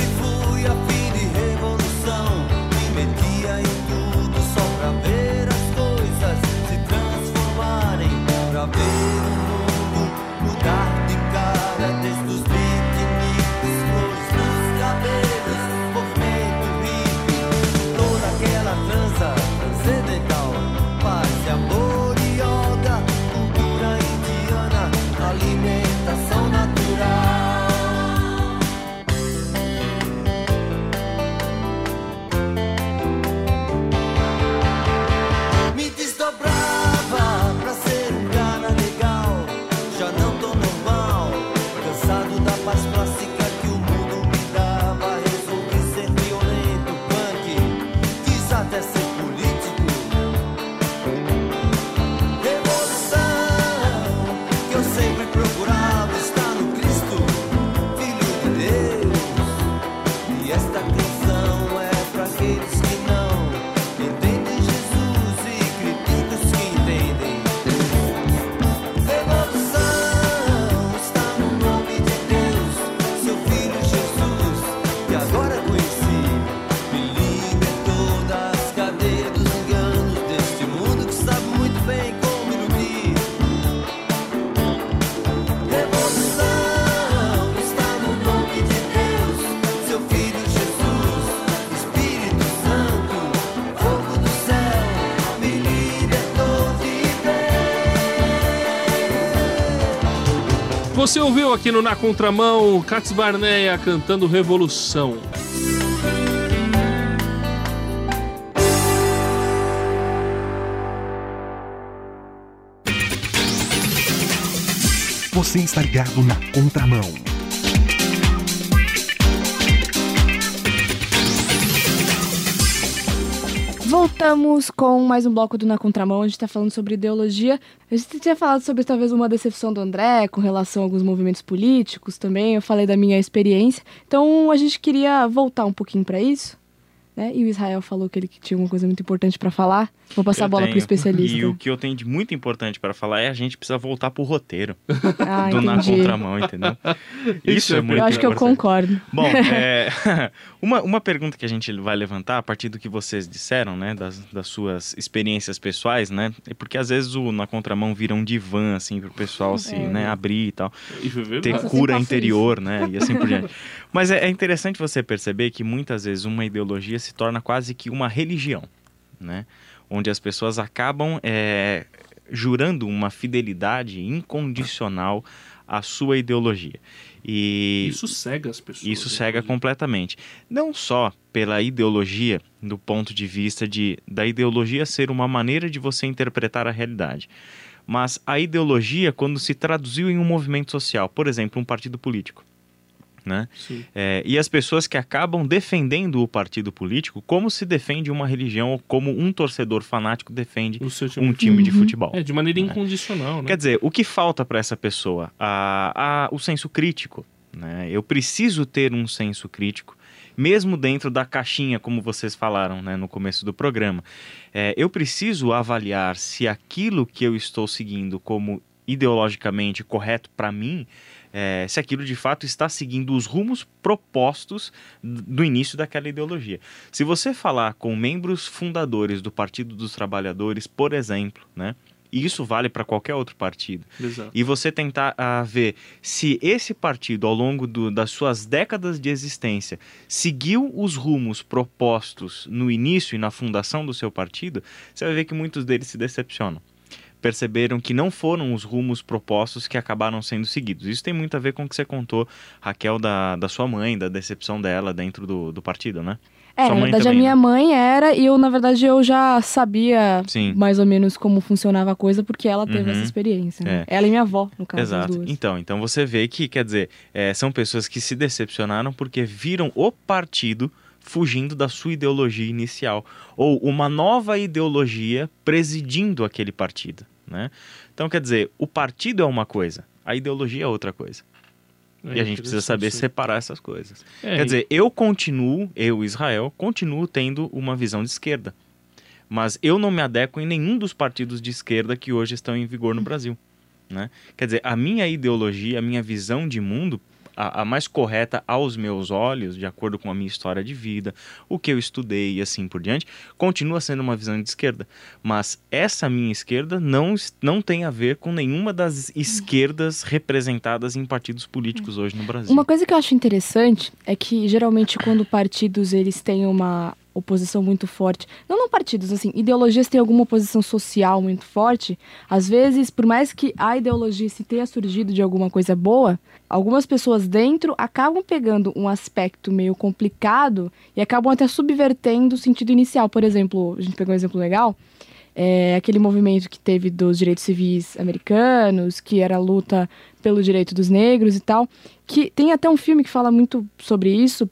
Você 100.97 101.19
ouviu 101.19 101.53
aqui 101.53 101.71
no 101.71 101.79
Na 101.79 101.95
Contramão 101.95 102.81
Cats 102.81 103.11
Barneia 103.11 103.77
cantando 103.77 104.25
Revolução. 104.25 105.19
Você 115.31 115.59
está 115.59 115.83
ligado 115.83 116.23
na 116.23 116.35
contramão. 116.51 117.36
Voltamos 123.99 124.69
com 124.69 124.99
mais 124.99 125.25
um 125.25 125.33
bloco 125.33 125.57
do 125.57 125.65
Na 125.65 125.75
Contramão. 125.75 126.21
A 126.21 126.27
gente 126.27 126.37
tá 126.37 126.47
falando 126.47 126.69
sobre 126.69 126.93
ideologia. 126.93 127.59
A 127.89 127.95
gente 127.97 128.19
tinha 128.19 128.35
falado 128.35 128.61
sobre 128.61 128.83
talvez 128.83 129.11
uma 129.11 129.27
decepção 129.27 129.73
do 129.73 129.81
André 129.81 130.27
com 130.27 130.39
relação 130.39 130.83
a 130.83 130.85
alguns 130.85 131.01
movimentos 131.01 131.41
políticos 131.41 132.15
também. 132.15 132.53
Eu 132.53 132.61
falei 132.61 132.85
da 132.85 132.95
minha 132.95 133.17
experiência. 133.17 133.83
Então 134.07 134.51
a 134.51 134.55
gente 134.55 134.79
queria 134.79 135.27
voltar 135.27 135.65
um 135.65 135.73
pouquinho 135.73 136.05
pra 136.05 136.21
isso. 136.21 136.59
Né? 137.17 137.31
E 137.33 137.43
o 137.43 137.47
Israel 137.47 137.81
falou 137.81 138.07
que 138.07 138.19
ele 138.19 138.27
que 138.27 138.39
tinha 138.39 138.55
uma 138.55 138.69
coisa 138.69 138.85
muito 138.85 138.99
importante 139.01 139.39
pra 139.39 139.49
falar. 139.49 139.89
Vou 140.15 140.23
passar 140.23 140.43
a 140.43 140.45
Eu 140.45 140.49
bola 140.49 140.63
pro 140.65 140.73
tenho. 140.73 140.77
especialista. 140.77 141.35
E 141.35 141.43
o 141.45 141.55
que 141.55 141.67
eu 141.67 141.75
tenho 141.75 141.95
de 141.95 142.05
muito 142.05 142.31
importante 142.33 142.79
para 142.79 142.93
falar 142.93 143.21
é 143.21 143.27
a 143.27 143.33
gente 143.33 143.57
precisa 143.57 143.75
voltar 143.77 144.11
pro 144.11 144.23
roteiro 144.23 144.75
Ah, 145.19 145.49
do 145.49 145.59
Na 145.59 145.73
entendi. 145.77 145.97
Contramão, 145.97 146.37
entendeu? 146.39 146.77
Isso 147.43 147.75
é 147.75 147.81
muito 147.81 147.99
Eu 147.99 148.05
acho 148.05 148.19
que 148.19 148.25
eu 148.25 148.35
concordo. 148.35 149.01
Bom, 149.11 149.25
é, 149.51 149.89
uma, 150.61 150.81
uma 150.83 151.01
pergunta 151.01 151.35
que 151.37 151.43
a 151.43 151.49
gente 151.49 151.71
vai 151.79 151.95
levantar 151.95 152.37
a 152.37 152.43
partir 152.43 152.69
do 152.69 152.77
que 152.77 152.87
vocês 152.87 153.27
disseram, 153.27 153.75
né, 153.75 153.95
das, 153.95 154.19
das 154.31 154.47
suas 154.47 154.93
experiências 154.95 155.57
pessoais, 155.57 156.11
né, 156.11 156.31
é 156.47 156.53
porque 156.53 156.77
às 156.77 156.89
vezes 156.89 157.15
o 157.15 157.31
na 157.31 157.47
contramão 157.47 157.95
vira 157.95 158.13
um 158.13 158.23
divã 158.23 158.75
assim 158.75 159.01
para 159.01 159.09
o 159.09 159.13
pessoal 159.13 159.57
se, 159.57 159.73
É. 159.73 159.87
né, 159.87 160.07
abrir 160.07 160.47
e 160.49 160.51
tal, 160.51 160.71
Isso 161.01 161.19
é 161.33 161.41
ter 161.41 161.59
cura 161.63 161.97
interior, 161.97 162.61
né, 162.61 162.87
e 162.91 162.97
assim 162.97 163.15
por 163.15 163.27
diante. 163.27 163.51
Mas 163.91 164.11
é, 164.11 164.19
é 164.25 164.29
interessante 164.29 164.77
você 164.79 165.01
perceber 165.01 165.49
que 165.49 165.63
muitas 165.63 166.03
vezes 166.05 166.25
uma 166.25 166.45
ideologia 166.45 166.99
se 167.07 167.13
torna 167.15 167.41
quase 167.41 167.73
que 167.73 167.89
uma 167.89 168.07
religião, 168.07 168.63
né, 169.19 169.45
onde 169.89 170.09
as 170.09 170.19
pessoas 170.19 170.59
acabam 170.59 171.19
é, 171.23 171.85
jurando 172.29 172.87
uma 172.87 173.09
fidelidade 173.09 174.01
incondicional 174.01 175.23
à 175.67 175.81
sua 175.81 176.17
ideologia. 176.17 176.79
E 177.23 177.87
Isso 177.89 178.07
cega 178.07 178.49
as 178.49 178.59
pessoas. 178.61 178.87
isso 178.87 179.09
cega 179.09 179.41
completamente. 179.41 180.17
Não 180.49 180.73
só 180.73 181.11
pela 181.33 181.61
ideologia, 181.61 182.41
do 182.61 182.77
ponto 182.77 183.13
de 183.13 183.27
vista 183.27 183.67
de 183.67 183.97
da 184.07 184.25
ideologia 184.25 184.85
ser 184.85 185.11
uma 185.11 185.27
maneira 185.27 185.69
de 185.69 185.77
você 185.79 186.05
interpretar 186.05 186.67
a 186.67 186.71
realidade, 186.71 187.29
mas 187.85 188.19
a 188.25 188.39
ideologia 188.39 189.11
quando 189.11 189.39
se 189.39 189.53
traduziu 189.53 190.09
em 190.09 190.17
um 190.17 190.23
movimento 190.23 190.71
social, 190.71 191.09
por 191.09 191.27
exemplo, 191.27 191.61
um 191.61 191.65
partido 191.65 191.97
político. 191.97 192.43
Né? 193.27 193.49
É, 193.93 194.23
e 194.25 194.37
as 194.37 194.47
pessoas 194.47 194.87
que 194.87 194.95
acabam 194.97 195.45
defendendo 195.45 196.21
o 196.21 196.27
partido 196.29 196.71
político 196.71 197.21
como 197.21 197.51
se 197.51 197.65
defende 197.65 198.09
uma 198.09 198.25
religião 198.25 198.69
ou 198.71 198.79
como 198.87 199.11
um 199.11 199.33
torcedor 199.33 199.83
fanático 199.83 200.31
defende 200.31 200.79
time. 200.79 201.27
um 201.27 201.33
time 201.33 201.61
de 201.61 201.71
futebol. 201.71 202.11
É, 202.13 202.23
de 202.23 202.31
maneira 202.31 202.57
incondicional, 202.61 203.41
né? 203.41 203.47
Quer 203.47 203.57
dizer, 203.57 203.79
o 203.81 203.91
que 203.91 204.05
falta 204.05 204.45
para 204.45 204.59
essa 204.59 204.77
pessoa? 204.77 205.29
A, 205.37 205.91
a- 206.25 206.29
o 206.31 206.39
senso 206.39 206.69
crítico. 206.69 207.25
Né? 207.55 207.89
Eu 207.91 208.01
preciso 208.01 208.65
ter 208.65 208.93
um 208.93 209.05
senso 209.07 209.49
crítico, 209.49 209.97
mesmo 210.37 210.77
dentro 210.77 211.09
da 211.11 211.25
caixinha, 211.25 211.79
como 211.79 212.01
vocês 212.01 212.33
falaram 212.35 212.81
né, 212.81 212.95
no 212.95 213.07
começo 213.09 213.43
do 213.43 213.51
programa. 213.53 214.01
É, 214.53 214.73
eu 214.77 214.89
preciso 214.89 215.51
avaliar 215.51 216.15
se 216.15 216.47
aquilo 216.47 217.05
que 217.05 217.25
eu 217.25 217.35
estou 217.35 217.67
seguindo 217.67 218.19
como 218.19 218.61
ideologicamente 218.87 219.83
correto 219.83 220.29
para 220.35 220.51
mim, 220.51 220.87
é, 221.39 221.67
se 221.69 221.79
aquilo 221.79 222.03
de 222.03 222.15
fato 222.15 222.47
está 222.47 222.67
seguindo 222.67 223.13
os 223.13 223.27
rumos 223.27 223.63
propostos 223.83 224.73
do 225.03 225.43
início 225.43 225.77
daquela 225.77 226.09
ideologia. 226.09 226.59
Se 226.91 227.03
você 227.03 227.31
falar 227.31 227.73
com 227.75 227.95
membros 227.95 228.47
fundadores 228.47 229.21
do 229.21 229.31
Partido 229.31 229.75
dos 229.75 229.93
Trabalhadores, 229.93 230.65
por 230.65 230.93
exemplo, 230.93 231.43
né, 231.55 231.75
e 232.11 232.23
isso 232.25 232.43
vale 232.45 232.69
para 232.69 232.85
qualquer 232.85 233.13
outro 233.13 233.35
partido, 233.35 233.85
Exato. 234.01 234.31
e 234.33 234.41
você 234.41 234.71
tentar 234.71 235.13
ah, 235.17 235.43
ver 235.43 235.75
se 236.01 236.39
esse 236.41 236.73
partido, 236.73 237.27
ao 237.27 237.33
longo 237.33 237.67
do- 237.67 237.91
das 237.91 238.09
suas 238.09 238.45
décadas 238.45 238.97
de 238.99 239.09
existência, 239.09 239.77
seguiu 240.07 240.71
os 240.73 240.95
rumos 240.95 241.43
propostos 241.43 242.47
no 242.49 242.71
início 242.71 243.13
e 243.15 243.19
na 243.19 243.29
fundação 243.29 243.85
do 243.85 243.93
seu 243.93 244.09
partido, 244.09 244.63
você 244.95 245.03
vai 245.05 245.13
ver 245.15 245.25
que 245.25 245.33
muitos 245.33 245.65
deles 245.65 245.87
se 245.87 245.97
decepcionam. 245.97 246.61
Perceberam 247.27 247.77
que 247.77 247.93
não 247.93 248.09
foram 248.09 248.53
os 248.53 248.63
rumos 248.63 249.01
propostos 249.01 249.67
que 249.67 249.77
acabaram 249.77 250.21
sendo 250.21 250.45
seguidos. 250.45 250.87
Isso 250.87 251.03
tem 251.03 251.13
muito 251.13 251.35
a 251.35 251.39
ver 251.41 251.51
com 251.51 251.65
o 251.65 251.67
que 251.67 251.75
você 251.75 251.83
contou, 251.83 252.25
Raquel, 252.61 252.97
da, 252.97 253.35
da 253.35 253.49
sua 253.49 253.67
mãe, 253.67 253.97
da 253.97 254.07
decepção 254.07 254.61
dela 254.61 254.93
dentro 254.93 255.27
do, 255.27 255.51
do 255.51 255.61
partido, 255.61 256.01
né? 256.01 256.17
É, 256.55 256.69
na 256.69 256.75
verdade 256.75 257.03
também, 257.03 257.17
a 257.17 257.19
minha 257.19 257.35
né? 257.35 257.41
mãe 257.41 257.73
era, 257.75 258.15
e 258.15 258.25
eu, 258.25 258.37
na 258.37 258.49
verdade, 258.49 258.85
eu 258.85 259.03
já 259.03 259.41
sabia 259.41 260.23
Sim. 260.25 260.53
mais 260.55 260.79
ou 260.79 260.85
menos 260.85 261.17
como 261.17 261.41
funcionava 261.41 261.91
a 261.91 261.95
coisa, 261.97 262.23
porque 262.23 262.47
ela 262.47 262.65
teve 262.65 262.79
Uhum. 262.85 262.91
essa 262.91 263.03
experiência. 263.03 263.65
né? 263.65 263.83
É. 263.85 263.97
Ela 263.97 264.07
e 264.07 264.09
minha 264.09 264.21
avó, 264.21 264.49
no 264.57 264.65
caso, 264.65 264.81
as 264.83 264.89
Exato. 264.89 265.13
duas. 265.17 265.29
Então, 265.29 265.57
então 265.59 265.81
você 265.81 266.05
vê 266.05 266.29
que, 266.29 266.47
quer 266.47 266.63
dizer, 266.63 266.89
é, 267.13 267.33
são 267.33 267.51
pessoas 267.51 267.89
que 267.89 267.99
se 267.99 268.15
decepcionaram 268.15 268.93
porque 268.93 269.25
viram 269.25 269.69
o 269.75 269.91
partido 269.91 270.71
fugindo 271.01 271.55
da 271.55 271.69
sua 271.69 271.93
ideologia 271.93 272.49
inicial 272.49 273.05
ou 273.37 273.57
uma 273.59 273.87
nova 273.87 274.37
ideologia 274.37 275.29
presidindo 275.45 276.25
aquele 276.25 276.51
partido, 276.51 277.05
né? 277.29 277.51
Então, 277.93 278.09
quer 278.09 278.21
dizer, 278.21 278.49
o 278.57 278.65
partido 278.65 279.23
é 279.23 279.25
uma 279.25 279.45
coisa, 279.45 279.85
a 280.05 280.15
ideologia 280.15 280.63
é 280.63 280.67
outra 280.67 280.93
coisa. 280.93 281.23
É 282.03 282.15
e 282.15 282.19
a 282.21 282.23
gente 282.23 282.41
precisa 282.41 282.61
saber 282.61 282.87
interessante. 282.87 283.01
separar 283.01 283.37
essas 283.37 283.59
coisas. 283.59 284.05
É, 284.23 284.37
Quer 284.37 284.45
dizer, 284.45 284.67
eu 284.69 284.89
continuo, 284.89 285.69
eu, 285.75 286.03
Israel, 286.03 286.53
continuo 286.55 287.07
tendo 287.07 287.47
uma 287.47 287.75
visão 287.75 288.03
de 288.03 288.09
esquerda. 288.09 288.53
Mas 289.27 289.59
eu 289.61 289.77
não 289.77 289.91
me 289.91 290.01
adequo 290.01 290.39
em 290.39 290.45
nenhum 290.45 290.77
dos 290.77 290.93
partidos 290.93 291.41
de 291.41 291.49
esquerda 291.49 291.97
que 291.97 292.13
hoje 292.13 292.33
estão 292.33 292.55
em 292.55 292.65
vigor 292.65 292.95
no 292.95 293.01
Brasil. 293.01 293.37
Né? 293.89 294.09
Quer 294.35 294.45
dizer, 294.45 294.61
a 294.63 294.75
minha 294.75 295.07
ideologia, 295.07 295.79
a 295.79 295.81
minha 295.81 296.01
visão 296.01 296.47
de 296.47 296.61
mundo, 296.61 297.01
a, 297.37 297.61
a 297.61 297.65
mais 297.65 297.87
correta 297.87 298.43
aos 298.47 298.75
meus 298.75 299.11
olhos, 299.11 299.55
de 299.55 299.65
acordo 299.65 299.99
com 299.99 300.09
a 300.09 300.13
minha 300.13 300.27
história 300.27 300.63
de 300.63 300.73
vida, 300.73 301.13
o 301.47 301.59
que 301.59 301.71
eu 301.71 301.77
estudei 301.77 302.33
e 302.33 302.41
assim 302.41 302.67
por 302.67 302.81
diante, 302.81 303.05
continua 303.37 303.79
sendo 303.79 304.01
uma 304.01 304.15
visão 304.15 304.41
de 304.41 304.49
esquerda. 304.49 304.87
Mas 305.21 305.61
essa 305.69 306.09
minha 306.09 306.31
esquerda 306.31 306.79
não, 306.79 307.13
não 307.41 307.61
tem 307.61 307.85
a 307.85 307.91
ver 307.91 308.15
com 308.15 308.33
nenhuma 308.33 308.73
das 308.73 309.11
esquerdas 309.15 310.01
representadas 310.01 310.95
em 310.95 311.05
partidos 311.05 311.45
políticos 311.45 311.99
hoje 311.99 312.15
no 312.15 312.23
Brasil. 312.23 312.51
Uma 312.51 312.65
coisa 312.65 312.85
que 312.85 312.93
eu 312.93 312.97
acho 312.97 313.13
interessante 313.13 313.93
é 314.05 314.15
que 314.15 314.47
geralmente 314.47 314.97
quando 314.97 315.23
partidos 315.23 315.93
eles 315.93 316.21
têm 316.21 316.45
uma 316.47 316.97
oposição 317.17 317.61
muito 317.61 317.87
forte, 317.87 318.27
não 318.47 318.57
não 318.57 318.69
partidos, 318.69 319.11
assim, 319.11 319.31
ideologias 319.33 319.87
têm 319.87 319.99
alguma 319.99 320.23
oposição 320.23 320.61
social 320.61 321.21
muito 321.21 321.45
forte, 321.45 321.97
às 322.29 322.47
vezes, 322.47 322.89
por 322.89 323.05
mais 323.05 323.33
que 323.33 323.53
a 323.57 323.77
ideologia 323.77 324.29
se 324.29 324.43
tenha 324.43 324.65
surgido 324.65 325.13
de 325.13 325.21
alguma 325.21 325.49
coisa 325.49 325.75
boa, 325.75 326.19
algumas 326.49 326.85
pessoas 326.85 327.27
dentro 327.27 327.73
acabam 327.77 328.23
pegando 328.23 328.73
um 328.75 328.87
aspecto 328.87 329.51
meio 329.51 329.75
complicado 329.75 330.71
e 330.95 331.01
acabam 331.01 331.31
até 331.31 331.47
subvertendo 331.47 332.35
o 332.35 332.37
sentido 332.37 332.71
inicial. 332.71 333.09
Por 333.09 333.23
exemplo, 333.23 333.75
a 333.77 333.81
gente 333.81 333.95
pegou 333.95 334.13
um 334.13 334.15
exemplo 334.15 334.39
legal, 334.39 334.75
é, 335.39 335.75
aquele 335.75 335.99
movimento 335.99 336.49
que 336.49 336.57
teve 336.57 336.89
dos 336.89 337.19
direitos 337.19 337.43
civis 337.43 337.95
americanos, 337.99 338.99
que 338.99 339.19
era 339.19 339.35
a 339.35 339.39
luta 339.39 339.87
pelo 340.19 340.41
direito 340.41 340.73
dos 340.73 340.89
negros 340.89 341.35
e 341.35 341.39
tal, 341.39 341.69
que 342.07 342.31
tem 342.31 342.51
até 342.51 342.67
um 342.67 342.75
filme 342.75 343.03
que 343.03 343.09
fala 343.09 343.31
muito 343.31 343.63
sobre 343.77 344.11
isso, 344.11 344.49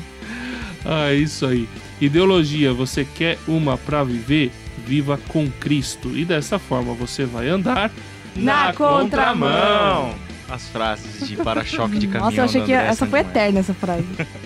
Ah, 0.84 1.12
isso 1.14 1.46
aí. 1.46 1.66
Ideologia, 2.02 2.70
você 2.74 3.02
quer 3.04 3.38
uma 3.48 3.78
pra 3.78 4.04
viver? 4.04 4.52
Viva 4.86 5.18
com 5.28 5.50
Cristo. 5.58 6.10
E 6.14 6.24
dessa 6.26 6.58
forma 6.58 6.92
você 6.92 7.24
vai 7.24 7.48
andar 7.48 7.90
Na 8.36 8.72
contramão. 8.74 10.14
As 10.48 10.66
frases 10.68 11.28
de 11.28 11.36
para-choque 11.36 11.98
de 11.98 12.06
caminhão. 12.06 12.30
Nossa, 12.30 12.40
eu 12.40 12.44
achei 12.44 12.62
que 12.62 12.72
essa 12.72 13.06
foi 13.06 13.20
eterna 13.20 13.60
essa 13.60 13.74
frase. 13.74 14.06